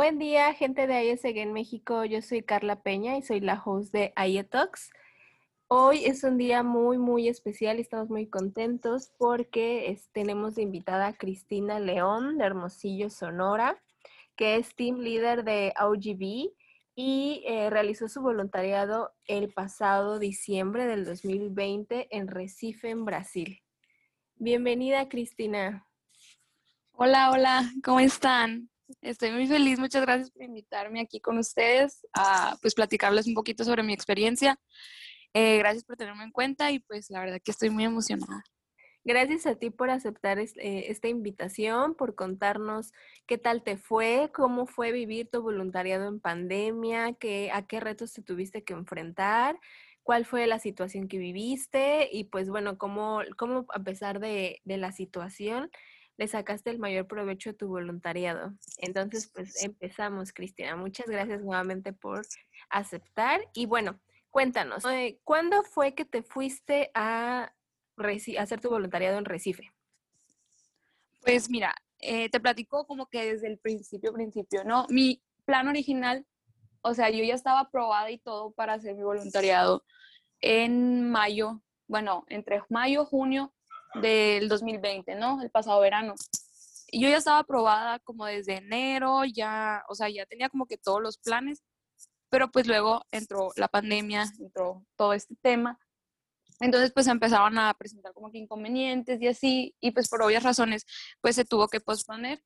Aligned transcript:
Buen 0.00 0.18
día, 0.18 0.54
gente 0.54 0.86
de 0.86 1.12
ISG 1.12 1.36
en 1.36 1.52
México. 1.52 2.06
Yo 2.06 2.22
soy 2.22 2.42
Carla 2.42 2.80
Peña 2.80 3.18
y 3.18 3.22
soy 3.22 3.40
la 3.40 3.62
host 3.62 3.92
de 3.92 4.14
IETalks. 4.16 4.88
Hoy 5.68 6.06
es 6.06 6.24
un 6.24 6.38
día 6.38 6.62
muy, 6.62 6.96
muy 6.96 7.28
especial 7.28 7.76
y 7.76 7.82
estamos 7.82 8.08
muy 8.08 8.26
contentos 8.26 9.12
porque 9.18 9.94
tenemos 10.12 10.54
de 10.54 10.62
invitada 10.62 11.08
a 11.08 11.12
Cristina 11.12 11.80
León 11.80 12.38
de 12.38 12.46
Hermosillo, 12.46 13.10
Sonora, 13.10 13.78
que 14.36 14.56
es 14.56 14.74
team 14.74 15.00
leader 15.00 15.44
de 15.44 15.74
OGB 15.78 16.50
y 16.94 17.44
eh, 17.46 17.68
realizó 17.68 18.08
su 18.08 18.22
voluntariado 18.22 19.12
el 19.26 19.52
pasado 19.52 20.18
diciembre 20.18 20.86
del 20.86 21.04
2020 21.04 22.08
en 22.16 22.26
Recife, 22.26 22.88
en 22.88 23.04
Brasil. 23.04 23.60
Bienvenida, 24.36 25.10
Cristina. 25.10 25.86
Hola, 26.92 27.32
hola, 27.32 27.70
¿cómo 27.84 28.00
están? 28.00 28.70
Estoy 29.00 29.30
muy 29.30 29.46
feliz, 29.46 29.78
muchas 29.78 30.02
gracias 30.02 30.30
por 30.30 30.42
invitarme 30.42 31.00
aquí 31.00 31.20
con 31.20 31.38
ustedes 31.38 32.06
a 32.12 32.56
pues 32.60 32.74
platicarles 32.74 33.26
un 33.26 33.34
poquito 33.34 33.64
sobre 33.64 33.82
mi 33.82 33.92
experiencia. 33.92 34.58
Eh, 35.32 35.58
gracias 35.58 35.84
por 35.84 35.96
tenerme 35.96 36.24
en 36.24 36.32
cuenta 36.32 36.70
y 36.70 36.80
pues 36.80 37.10
la 37.10 37.20
verdad 37.20 37.40
que 37.42 37.50
estoy 37.50 37.70
muy 37.70 37.84
emocionada. 37.84 38.42
Gracias 39.02 39.46
a 39.46 39.54
ti 39.54 39.70
por 39.70 39.88
aceptar 39.88 40.38
eh, 40.38 40.50
esta 40.56 41.08
invitación, 41.08 41.94
por 41.94 42.14
contarnos 42.14 42.92
qué 43.26 43.38
tal 43.38 43.62
te 43.62 43.78
fue, 43.78 44.30
cómo 44.34 44.66
fue 44.66 44.92
vivir 44.92 45.30
tu 45.30 45.40
voluntariado 45.40 46.06
en 46.06 46.20
pandemia, 46.20 47.14
qué, 47.14 47.50
a 47.52 47.66
qué 47.66 47.80
retos 47.80 48.12
te 48.12 48.22
tuviste 48.22 48.62
que 48.62 48.74
enfrentar, 48.74 49.58
cuál 50.02 50.26
fue 50.26 50.46
la 50.46 50.58
situación 50.58 51.08
que 51.08 51.16
viviste 51.16 52.10
y 52.12 52.24
pues 52.24 52.50
bueno, 52.50 52.76
cómo, 52.76 53.22
cómo 53.38 53.66
a 53.72 53.78
pesar 53.78 54.20
de, 54.20 54.60
de 54.64 54.76
la 54.76 54.92
situación 54.92 55.70
le 56.20 56.28
sacaste 56.28 56.68
el 56.68 56.78
mayor 56.78 57.06
provecho 57.06 57.48
a 57.48 57.52
tu 57.54 57.66
voluntariado. 57.66 58.52
Entonces, 58.76 59.30
pues 59.34 59.64
empezamos, 59.64 60.34
Cristina. 60.34 60.76
Muchas 60.76 61.06
gracias 61.06 61.40
nuevamente 61.40 61.94
por 61.94 62.26
aceptar. 62.68 63.40
Y 63.54 63.64
bueno, 63.64 63.98
cuéntanos, 64.28 64.84
eh, 64.84 65.18
¿cuándo 65.24 65.62
fue 65.62 65.94
que 65.94 66.04
te 66.04 66.22
fuiste 66.22 66.90
a, 66.92 67.54
hacer 68.38 68.60
tu 68.60 68.68
voluntariado 68.68 69.16
en 69.16 69.24
Recife? 69.24 69.72
Pues 71.22 71.48
mira, 71.48 71.74
eh, 72.00 72.28
te 72.28 72.38
platico 72.38 72.86
como 72.86 73.06
que 73.06 73.24
desde 73.24 73.46
el 73.46 73.56
principio, 73.56 74.12
principio, 74.12 74.62
¿no? 74.62 74.84
Mi 74.90 75.22
plan 75.46 75.68
original, 75.68 76.26
o 76.82 76.92
sea, 76.92 77.08
yo 77.08 77.24
ya 77.24 77.34
estaba 77.34 77.60
aprobada 77.60 78.10
y 78.10 78.18
todo 78.18 78.50
para 78.50 78.74
hacer 78.74 78.94
mi 78.94 79.04
voluntariado 79.04 79.84
en 80.42 81.10
mayo, 81.10 81.62
bueno, 81.86 82.26
entre 82.28 82.62
mayo, 82.68 83.06
junio 83.06 83.54
del 83.94 84.48
2020, 84.48 85.14
¿no? 85.16 85.42
El 85.42 85.50
pasado 85.50 85.80
verano. 85.80 86.14
Yo 86.92 87.08
ya 87.08 87.18
estaba 87.18 87.38
aprobada 87.38 87.98
como 88.00 88.26
desde 88.26 88.56
enero, 88.56 89.24
ya, 89.24 89.84
o 89.88 89.94
sea, 89.94 90.08
ya 90.08 90.26
tenía 90.26 90.48
como 90.48 90.66
que 90.66 90.76
todos 90.76 91.00
los 91.00 91.18
planes, 91.18 91.62
pero 92.30 92.50
pues 92.50 92.66
luego 92.66 93.04
entró 93.12 93.50
la 93.56 93.68
pandemia, 93.68 94.24
entró 94.40 94.84
todo 94.96 95.12
este 95.12 95.36
tema. 95.42 95.78
Entonces 96.60 96.92
pues 96.92 97.06
empezaban 97.06 97.58
a 97.58 97.72
presentar 97.74 98.12
como 98.12 98.30
que 98.30 98.38
inconvenientes 98.38 99.20
y 99.22 99.28
así, 99.28 99.74
y 99.80 99.92
pues 99.92 100.08
por 100.08 100.22
obvias 100.22 100.42
razones 100.42 100.84
pues 101.20 101.36
se 101.36 101.44
tuvo 101.44 101.68
que 101.68 101.80
posponer. 101.80 102.42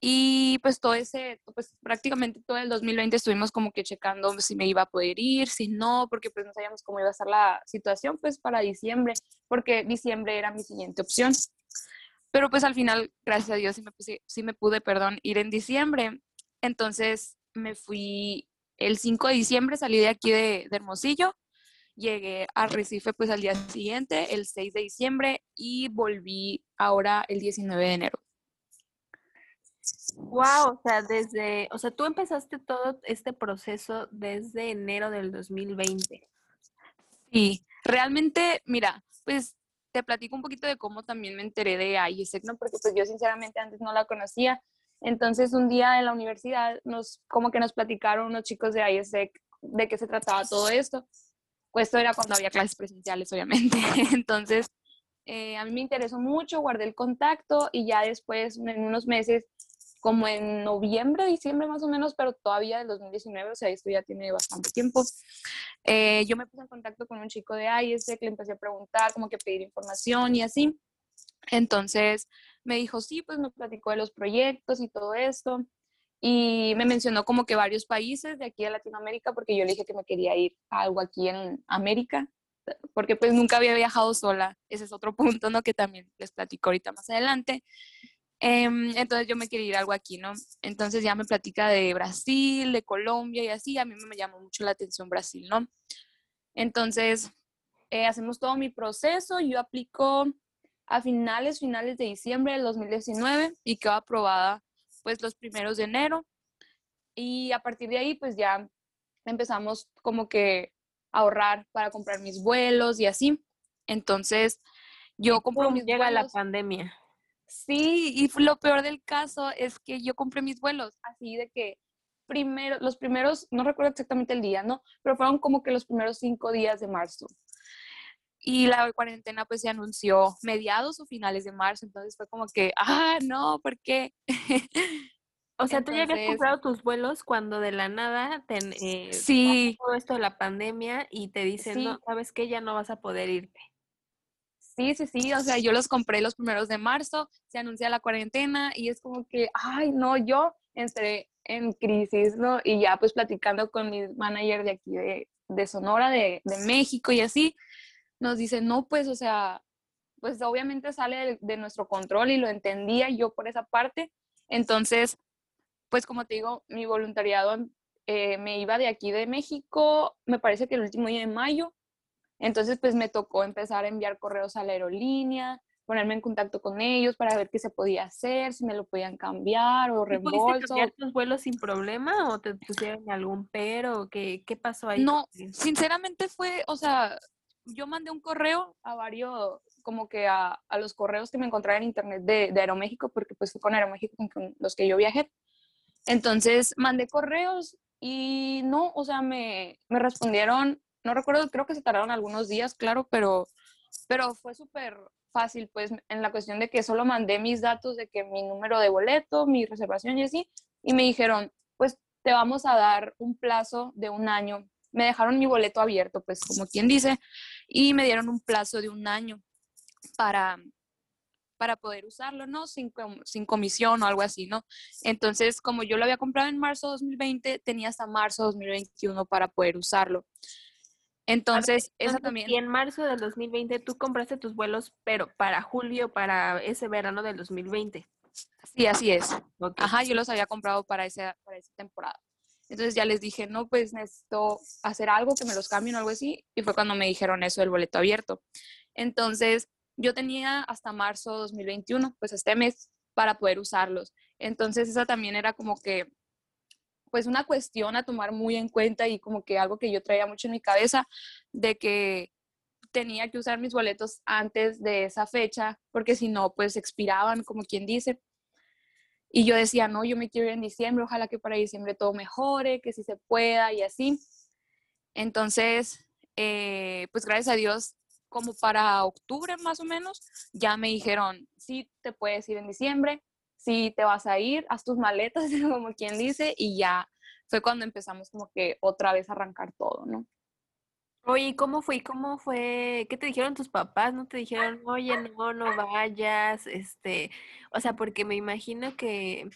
Y 0.00 0.58
pues 0.62 0.78
todo 0.78 0.94
ese, 0.94 1.40
pues 1.54 1.74
prácticamente 1.82 2.40
todo 2.46 2.56
el 2.56 2.68
2020 2.68 3.16
estuvimos 3.16 3.50
como 3.50 3.72
que 3.72 3.82
checando 3.82 4.32
si 4.40 4.54
me 4.54 4.66
iba 4.66 4.82
a 4.82 4.90
poder 4.90 5.18
ir, 5.18 5.48
si 5.48 5.68
no, 5.68 6.06
porque 6.08 6.30
pues 6.30 6.46
no 6.46 6.52
sabíamos 6.52 6.82
cómo 6.82 7.00
iba 7.00 7.08
a 7.08 7.12
estar 7.12 7.26
la 7.26 7.60
situación 7.66 8.16
pues 8.18 8.38
para 8.38 8.60
diciembre, 8.60 9.14
porque 9.48 9.82
diciembre 9.84 10.38
era 10.38 10.52
mi 10.52 10.62
siguiente 10.62 11.02
opción. 11.02 11.32
Pero 12.30 12.48
pues 12.48 12.62
al 12.62 12.74
final, 12.74 13.12
gracias 13.26 13.50
a 13.50 13.54
Dios, 13.56 13.74
sí 13.74 13.82
me, 13.82 13.90
sí 14.26 14.42
me 14.44 14.54
pude, 14.54 14.80
perdón, 14.80 15.18
ir 15.22 15.38
en 15.38 15.50
diciembre. 15.50 16.20
Entonces 16.62 17.36
me 17.54 17.74
fui 17.74 18.48
el 18.76 18.98
5 18.98 19.28
de 19.28 19.34
diciembre, 19.34 19.76
salí 19.76 19.98
de 19.98 20.08
aquí 20.08 20.30
de, 20.30 20.66
de 20.70 20.76
Hermosillo, 20.76 21.34
llegué 21.96 22.46
a 22.54 22.68
Recife 22.68 23.12
pues 23.12 23.30
al 23.30 23.40
día 23.40 23.54
siguiente, 23.54 24.34
el 24.34 24.46
6 24.46 24.72
de 24.74 24.80
diciembre, 24.82 25.42
y 25.56 25.88
volví 25.88 26.64
ahora 26.76 27.24
el 27.28 27.40
19 27.40 27.84
de 27.84 27.94
enero. 27.94 28.27
Wow, 30.18 30.72
o 30.74 30.80
sea, 30.84 31.02
desde, 31.02 31.68
o 31.72 31.78
sea, 31.78 31.90
tú 31.90 32.04
empezaste 32.04 32.58
todo 32.58 32.98
este 33.04 33.32
proceso 33.32 34.08
desde 34.10 34.70
enero 34.70 35.10
del 35.10 35.32
2020. 35.32 36.28
Sí, 37.32 37.66
realmente, 37.84 38.62
mira, 38.66 39.04
pues 39.24 39.56
te 39.92 40.02
platico 40.02 40.36
un 40.36 40.42
poquito 40.42 40.66
de 40.66 40.76
cómo 40.76 41.02
también 41.02 41.36
me 41.36 41.42
enteré 41.42 41.76
de 41.76 41.98
IESEC, 42.10 42.44
¿no? 42.44 42.56
Porque 42.56 42.76
pues 42.80 42.94
yo 42.96 43.04
sinceramente 43.04 43.60
antes 43.60 43.80
no 43.80 43.92
la 43.92 44.04
conocía. 44.04 44.62
Entonces 45.00 45.54
un 45.54 45.68
día 45.68 45.98
en 45.98 46.04
la 46.04 46.12
universidad 46.12 46.80
nos, 46.84 47.20
como 47.28 47.50
que 47.50 47.60
nos 47.60 47.72
platicaron 47.72 48.26
unos 48.26 48.44
chicos 48.44 48.74
de 48.74 48.80
IESEC 48.80 49.32
de 49.62 49.88
qué 49.88 49.98
se 49.98 50.06
trataba 50.06 50.44
todo 50.44 50.68
esto. 50.68 51.06
Pues 51.70 51.88
esto 51.88 51.98
era 51.98 52.14
cuando 52.14 52.34
había 52.34 52.50
clases 52.50 52.74
presenciales, 52.76 53.32
obviamente. 53.32 53.78
Entonces, 54.12 54.66
eh, 55.26 55.56
a 55.56 55.64
mí 55.64 55.70
me 55.70 55.80
interesó 55.80 56.18
mucho, 56.18 56.60
guardé 56.60 56.84
el 56.84 56.94
contacto 56.94 57.68
y 57.72 57.86
ya 57.86 58.02
después, 58.02 58.58
en 58.58 58.80
unos 58.80 59.06
meses, 59.06 59.44
como 60.00 60.28
en 60.28 60.64
noviembre, 60.64 61.26
diciembre 61.26 61.66
más 61.66 61.82
o 61.82 61.88
menos, 61.88 62.14
pero 62.14 62.32
todavía 62.32 62.78
del 62.78 62.88
2019, 62.88 63.50
o 63.50 63.54
sea, 63.56 63.68
esto 63.68 63.90
ya 63.90 64.02
tiene 64.02 64.30
bastante 64.32 64.70
tiempo. 64.70 65.02
Eh, 65.84 66.24
yo 66.26 66.36
me 66.36 66.46
puse 66.46 66.62
en 66.62 66.68
contacto 66.68 67.06
con 67.06 67.18
un 67.18 67.28
chico 67.28 67.54
de 67.54 67.66
IESEC, 67.66 68.20
le 68.22 68.28
empecé 68.28 68.52
a 68.52 68.56
preguntar, 68.56 69.12
como 69.12 69.28
que 69.28 69.38
pedir 69.38 69.62
información 69.62 70.34
y 70.36 70.42
así. 70.42 70.78
Entonces 71.50 72.28
me 72.64 72.76
dijo, 72.76 73.00
sí, 73.00 73.22
pues 73.22 73.38
me 73.38 73.50
platicó 73.50 73.90
de 73.90 73.96
los 73.96 74.10
proyectos 74.10 74.80
y 74.80 74.88
todo 74.88 75.14
esto. 75.14 75.64
Y 76.20 76.74
me 76.76 76.84
mencionó 76.84 77.24
como 77.24 77.46
que 77.46 77.54
varios 77.54 77.86
países 77.86 78.38
de 78.38 78.46
aquí 78.46 78.64
de 78.64 78.70
Latinoamérica, 78.70 79.32
porque 79.32 79.56
yo 79.56 79.64
le 79.64 79.70
dije 79.70 79.84
que 79.84 79.94
me 79.94 80.04
quería 80.04 80.36
ir 80.36 80.56
a 80.68 80.82
algo 80.82 81.00
aquí 81.00 81.28
en 81.28 81.64
América, 81.68 82.28
porque 82.92 83.16
pues 83.16 83.32
nunca 83.32 83.56
había 83.56 83.74
viajado 83.74 84.12
sola. 84.14 84.58
Ese 84.68 84.84
es 84.84 84.92
otro 84.92 85.14
punto, 85.14 85.50
¿no? 85.50 85.62
Que 85.62 85.74
también 85.74 86.10
les 86.18 86.32
platico 86.32 86.70
ahorita 86.70 86.92
más 86.92 87.08
adelante. 87.10 87.64
Em, 88.40 88.96
entonces 88.96 89.26
yo 89.26 89.34
me 89.36 89.48
quería 89.48 89.66
ir 89.66 89.76
algo 89.76 89.92
aquí, 89.92 90.18
¿no? 90.18 90.32
Entonces 90.62 91.02
ya 91.02 91.14
me 91.14 91.24
platica 91.24 91.68
de 91.68 91.92
Brasil, 91.92 92.72
de 92.72 92.82
Colombia 92.82 93.42
y 93.42 93.48
así, 93.48 93.78
a 93.78 93.84
mí 93.84 93.94
me 94.08 94.16
llamó 94.16 94.40
mucho 94.40 94.64
la 94.64 94.70
atención 94.70 95.08
Brasil, 95.08 95.48
¿no? 95.48 95.66
Entonces 96.54 97.32
eh, 97.90 98.06
hacemos 98.06 98.38
todo 98.38 98.56
mi 98.56 98.68
proceso, 98.68 99.40
yo 99.40 99.58
aplico 99.58 100.26
a 100.86 101.02
finales, 101.02 101.60
finales 101.60 101.98
de 101.98 102.04
diciembre 102.06 102.54
del 102.54 102.62
2019 102.62 103.56
y 103.64 103.76
quedo 103.76 103.92
aprobada 103.92 104.62
pues 105.02 105.20
los 105.22 105.34
primeros 105.34 105.76
de 105.76 105.84
enero 105.84 106.26
y 107.14 107.52
a 107.52 107.60
partir 107.60 107.88
de 107.88 107.98
ahí 107.98 108.14
pues 108.14 108.36
ya 108.36 108.68
empezamos 109.24 109.88
como 110.02 110.28
que 110.28 110.72
a 111.12 111.20
ahorrar 111.20 111.66
para 111.72 111.90
comprar 111.90 112.20
mis 112.20 112.42
vuelos 112.42 113.00
y 113.00 113.06
así. 113.06 113.42
Entonces 113.86 114.60
yo 115.16 115.40
compro 115.40 115.70
mis 115.70 115.84
llega 115.84 116.10
la 116.10 116.28
pandemia. 116.28 116.94
Sí, 117.48 118.12
y 118.14 118.42
lo 118.42 118.58
peor 118.58 118.82
del 118.82 119.02
caso 119.02 119.50
es 119.56 119.78
que 119.78 120.02
yo 120.02 120.14
compré 120.14 120.42
mis 120.42 120.60
vuelos, 120.60 120.98
así 121.02 121.36
de 121.36 121.50
que 121.50 121.78
primero, 122.26 122.76
los 122.80 122.96
primeros, 122.96 123.48
no 123.50 123.64
recuerdo 123.64 123.90
exactamente 123.90 124.34
el 124.34 124.42
día, 124.42 124.62
¿no? 124.62 124.82
Pero 125.02 125.16
fueron 125.16 125.38
como 125.38 125.62
que 125.62 125.70
los 125.70 125.86
primeros 125.86 126.18
cinco 126.18 126.52
días 126.52 126.78
de 126.80 126.88
marzo. 126.88 127.26
Y 128.38 128.66
la 128.66 128.92
cuarentena 128.92 129.46
pues 129.46 129.62
se 129.62 129.68
anunció 129.68 130.36
mediados 130.42 131.00
o 131.00 131.06
finales 131.06 131.44
de 131.44 131.52
marzo, 131.52 131.86
entonces 131.86 132.16
fue 132.16 132.28
como 132.28 132.46
que, 132.52 132.72
ah, 132.76 133.18
no, 133.22 133.58
¿por 133.60 133.78
qué? 133.80 134.14
O 135.60 135.66
sea, 135.66 135.82
tú 135.82 135.90
ya 135.90 136.04
habías 136.04 136.28
comprado 136.28 136.60
tus 136.60 136.84
vuelos 136.84 137.24
cuando 137.24 137.58
de 137.58 137.72
la 137.72 137.88
nada 137.88 138.44
te, 138.46 138.58
eh, 138.80 139.12
sí. 139.12 139.76
todo 139.84 139.96
esto 139.96 140.14
de 140.14 140.20
la 140.20 140.38
pandemia 140.38 141.08
y 141.10 141.32
te 141.32 141.42
dicen, 141.42 141.82
no, 141.82 141.98
sabes 142.06 142.30
que 142.30 142.46
ya 142.46 142.60
no 142.60 142.74
vas 142.74 142.90
a 142.90 143.00
poder 143.00 143.28
irte. 143.28 143.60
Sí, 144.78 144.94
sí, 144.94 145.08
sí, 145.08 145.32
o 145.32 145.40
sea, 145.40 145.58
yo 145.58 145.72
los 145.72 145.88
compré 145.88 146.20
los 146.20 146.36
primeros 146.36 146.68
de 146.68 146.78
marzo, 146.78 147.28
se 147.48 147.58
anuncia 147.58 147.88
la 147.88 147.98
cuarentena 147.98 148.70
y 148.76 148.90
es 148.90 149.00
como 149.00 149.26
que, 149.26 149.48
ay, 149.52 149.90
no, 149.90 150.16
yo 150.16 150.54
entré 150.72 151.28
en 151.42 151.72
crisis, 151.72 152.36
¿no? 152.36 152.60
Y 152.62 152.80
ya 152.80 152.96
pues 152.96 153.12
platicando 153.12 153.72
con 153.72 153.90
mi 153.90 154.06
manager 154.06 154.62
de 154.62 154.70
aquí 154.70 154.92
de, 154.92 155.28
de 155.48 155.66
Sonora, 155.66 156.10
de, 156.10 156.42
de, 156.44 156.58
México 156.58 157.10
y 157.10 157.20
así, 157.22 157.56
nos 158.20 158.38
dice, 158.38 158.60
no, 158.60 158.86
pues, 158.86 159.08
o 159.08 159.16
sea, 159.16 159.64
pues 160.20 160.40
obviamente 160.42 160.92
sale 160.92 161.38
de, 161.40 161.56
nuestro 161.56 161.88
control 161.88 162.30
y 162.30 162.36
lo 162.36 162.46
entendía 162.46 163.10
yo 163.10 163.34
por 163.34 163.48
esa 163.48 163.64
parte. 163.64 164.12
Entonces, 164.48 165.18
pues 165.88 166.06
como 166.06 166.24
te 166.24 166.36
digo, 166.36 166.62
mi 166.68 166.86
voluntariado 166.86 167.66
eh, 168.06 168.38
me 168.38 168.60
iba 168.60 168.78
de 168.78 168.86
aquí 168.86 169.10
de 169.10 169.26
México, 169.26 170.16
me 170.24 170.38
parece 170.38 170.68
que 170.68 170.76
el 170.76 170.82
último 170.82 171.08
día 171.08 171.18
de 171.18 171.26
mayo, 171.26 171.74
entonces, 172.38 172.78
pues 172.78 172.94
me 172.94 173.08
tocó 173.08 173.44
empezar 173.44 173.84
a 173.84 173.88
enviar 173.88 174.18
correos 174.18 174.56
a 174.56 174.64
la 174.64 174.72
aerolínea, 174.72 175.60
ponerme 175.88 176.12
en 176.12 176.20
contacto 176.20 176.60
con 176.60 176.80
ellos 176.80 177.16
para 177.16 177.34
ver 177.34 177.48
qué 177.48 177.58
se 177.58 177.70
podía 177.70 178.04
hacer, 178.04 178.52
si 178.52 178.66
me 178.66 178.74
lo 178.74 178.84
podían 178.84 179.16
cambiar 179.16 179.90
o 179.90 180.04
reembolso. 180.04 180.66
cambiar 180.68 180.90
tus 180.90 181.12
vuelos 181.14 181.40
sin 181.40 181.58
problema 181.58 182.28
o 182.28 182.40
te 182.40 182.54
pusieron 182.54 183.10
algún 183.10 183.48
pero? 183.48 184.08
¿Qué, 184.10 184.44
qué 184.46 184.54
pasó 184.54 184.90
ahí? 184.90 185.02
No, 185.02 185.24
sinceramente 185.32 186.28
fue, 186.28 186.62
o 186.66 186.76
sea, 186.76 187.18
yo 187.64 187.86
mandé 187.86 188.10
un 188.10 188.20
correo 188.20 188.76
a 188.82 188.94
varios, 188.94 189.60
como 189.82 190.08
que 190.08 190.28
a, 190.28 190.60
a 190.68 190.78
los 190.78 190.92
correos 190.92 191.30
que 191.30 191.38
me 191.38 191.46
encontraba 191.46 191.78
en 191.78 191.84
internet 191.84 192.22
de, 192.22 192.50
de, 192.52 192.60
Aeroméxico, 192.60 193.08
porque 193.08 193.34
pues 193.34 193.52
fue 193.52 193.60
con 193.60 193.74
Aeroméxico 193.74 194.16
con 194.32 194.54
los 194.58 194.76
que 194.76 194.86
yo 194.86 194.96
viajé. 194.96 195.30
Entonces 196.06 196.74
mandé 196.76 197.08
correos 197.08 197.78
y 197.98 198.60
no, 198.64 198.92
o 198.94 199.04
sea, 199.04 199.22
me, 199.22 199.80
me 199.88 199.98
respondieron, 199.98 200.80
no 201.04 201.14
recuerdo, 201.14 201.48
creo 201.50 201.66
que 201.66 201.74
se 201.74 201.82
tardaron 201.82 202.10
algunos 202.10 202.48
días, 202.48 202.74
claro, 202.74 203.08
pero, 203.10 203.46
pero 204.06 204.34
fue 204.34 204.54
súper 204.54 204.98
fácil, 205.32 205.68
pues 205.68 205.92
en 206.08 206.22
la 206.22 206.30
cuestión 206.32 206.58
de 206.58 206.70
que 206.70 206.82
solo 206.82 207.04
mandé 207.04 207.38
mis 207.38 207.60
datos 207.60 207.96
de 207.96 208.08
que 208.08 208.24
mi 208.24 208.42
número 208.42 208.80
de 208.80 208.88
boleto, 208.88 209.46
mi 209.46 209.66
reservación 209.66 210.18
y 210.18 210.24
así, 210.24 210.50
y 210.82 210.94
me 210.94 211.02
dijeron, 211.02 211.52
pues 211.76 211.98
te 212.22 212.32
vamos 212.32 212.66
a 212.66 212.74
dar 212.74 213.14
un 213.18 213.36
plazo 213.36 213.92
de 213.94 214.10
un 214.10 214.28
año. 214.28 214.68
Me 214.90 215.04
dejaron 215.04 215.38
mi 215.38 215.46
boleto 215.46 215.80
abierto, 215.80 216.22
pues 216.22 216.40
como 216.40 216.66
quien 216.66 216.88
dice, 216.88 217.18
y 217.66 217.94
me 217.94 218.04
dieron 218.04 218.28
un 218.28 218.40
plazo 218.40 218.80
de 218.80 218.88
un 218.88 219.06
año 219.06 219.40
para, 220.16 220.58
para 221.58 221.76
poder 221.76 222.06
usarlo, 222.06 222.46
¿no? 222.46 222.66
Sin, 222.66 222.92
sin 223.24 223.44
comisión 223.44 224.02
o 224.02 224.06
algo 224.06 224.22
así, 224.22 224.46
¿no? 224.46 224.64
Entonces, 225.02 225.60
como 225.60 225.82
yo 225.82 225.98
lo 225.98 226.04
había 226.04 226.16
comprado 226.16 226.48
en 226.48 226.58
marzo 226.58 226.88
de 226.88 226.92
2020, 226.92 227.58
tenía 227.60 227.90
hasta 227.90 228.06
marzo 228.06 228.44
de 228.44 228.46
2021 228.46 229.26
para 229.26 229.48
poder 229.48 229.76
usarlo. 229.76 230.24
Entonces, 231.28 231.92
esa 231.98 232.18
también. 232.20 232.48
Y 232.48 232.56
en 232.56 232.66
marzo 232.66 233.04
del 233.04 233.20
2020 233.20 233.80
tú 233.80 233.98
compraste 233.98 234.38
tus 234.38 234.54
vuelos, 234.54 234.94
pero 235.04 235.28
para 235.36 235.60
julio, 235.60 236.10
para 236.10 236.62
ese 236.62 236.88
verano 236.88 237.22
del 237.22 237.36
2020. 237.36 238.08
Sí, 238.74 238.86
así 238.86 239.10
es. 239.10 239.36
Ajá, 239.76 240.04
yo 240.04 240.14
los 240.14 240.30
había 240.30 240.46
comprado 240.46 240.84
para 240.84 241.04
esa, 241.04 241.36
para 241.44 241.58
esa 241.58 241.70
temporada. 241.76 242.18
Entonces 242.70 242.94
ya 242.94 243.04
les 243.04 243.20
dije, 243.20 243.46
no, 243.46 243.68
pues 243.68 243.92
necesito 243.92 244.58
hacer 244.82 245.10
algo, 245.10 245.34
que 245.34 245.44
me 245.44 245.54
los 245.54 245.68
cambien 245.68 245.96
o 245.96 245.98
algo 245.98 246.10
así. 246.10 246.46
Y 246.54 246.62
fue 246.62 246.72
cuando 246.72 246.94
me 246.94 247.06
dijeron 247.06 247.42
eso 247.42 247.60
del 247.60 247.68
boleto 247.68 247.98
abierto. 247.98 248.40
Entonces, 248.94 249.68
yo 249.96 250.14
tenía 250.14 250.62
hasta 250.62 250.94
marzo 250.94 251.36
2021, 251.36 252.16
pues 252.18 252.32
este 252.32 252.56
mes, 252.56 252.88
para 253.12 253.38
poder 253.38 253.58
usarlos. 253.58 254.14
Entonces, 254.38 254.88
esa 254.88 255.04
también 255.04 255.36
era 255.36 255.52
como 255.52 255.78
que 255.78 256.10
pues 257.08 257.26
una 257.26 257.44
cuestión 257.44 257.96
a 257.96 258.04
tomar 258.04 258.32
muy 258.32 258.56
en 258.56 258.68
cuenta 258.68 259.08
y 259.08 259.18
como 259.18 259.42
que 259.42 259.58
algo 259.58 259.78
que 259.78 259.90
yo 259.90 260.02
traía 260.02 260.26
mucho 260.26 260.48
en 260.48 260.52
mi 260.52 260.60
cabeza 260.60 261.06
de 261.52 261.78
que 261.78 262.32
tenía 262.92 263.30
que 263.30 263.38
usar 263.38 263.58
mis 263.58 263.72
boletos 263.72 264.20
antes 264.24 264.80
de 264.80 265.04
esa 265.04 265.26
fecha 265.26 265.78
porque 265.90 266.14
si 266.14 266.28
no 266.28 266.54
pues 266.54 266.76
expiraban 266.76 267.44
como 267.44 267.62
quien 267.62 267.86
dice. 267.86 268.20
Y 269.30 269.44
yo 269.44 269.56
decía 269.56 269.88
no 269.88 270.04
yo 270.04 270.16
me 270.16 270.30
quiero 270.30 270.48
ir 270.48 270.54
en 270.54 270.62
diciembre 270.62 271.04
ojalá 271.04 271.28
que 271.28 271.38
para 271.38 271.56
diciembre 271.56 271.94
todo 271.94 272.12
mejore 272.14 272.80
que 272.80 272.92
si 272.92 273.04
se 273.04 273.16
pueda 273.16 273.72
y 273.72 273.82
así 273.82 274.18
entonces 275.14 276.06
eh, 276.36 277.08
pues 277.12 277.26
gracias 277.26 277.48
a 277.48 277.56
Dios 277.56 277.94
como 278.28 278.54
para 278.54 279.04
octubre 279.04 279.56
más 279.58 279.80
o 279.80 279.84
menos 279.84 280.22
ya 280.52 280.76
me 280.76 280.88
dijeron 280.88 281.46
sí 281.56 281.90
te 282.00 282.12
puedes 282.12 282.48
ir 282.48 282.56
en 282.56 282.68
diciembre 282.68 283.22
si 283.58 283.92
te 283.94 284.04
vas 284.04 284.26
a 284.26 284.38
ir, 284.38 284.64
haz 284.70 284.84
tus 284.84 284.96
maletas, 284.96 285.50
como 285.62 285.92
quien 285.94 286.16
dice, 286.16 286.54
y 286.56 286.78
ya 286.78 287.08
fue 287.48 287.60
cuando 287.60 287.84
empezamos 287.84 288.30
como 288.30 288.50
que 288.54 288.78
otra 288.80 289.12
vez 289.12 289.28
a 289.28 289.32
arrancar 289.32 289.72
todo, 289.72 290.04
¿no? 290.06 290.26
Oye, 291.24 291.56
¿cómo 291.56 291.82
fue? 291.82 292.02
¿Cómo 292.02 292.38
fue? 292.38 293.06
¿Qué 293.10 293.18
te 293.18 293.26
dijeron 293.26 293.54
tus 293.54 293.68
papás? 293.68 294.14
¿No 294.14 294.26
te 294.26 294.38
dijeron, 294.38 294.80
oye, 294.86 295.14
no, 295.36 295.52
no 295.52 295.76
vayas? 295.76 296.66
Este, 296.66 297.30
o 297.70 297.80
sea, 297.80 297.94
porque 297.96 298.24
me 298.24 298.34
imagino 298.34 298.96
que, 298.96 299.50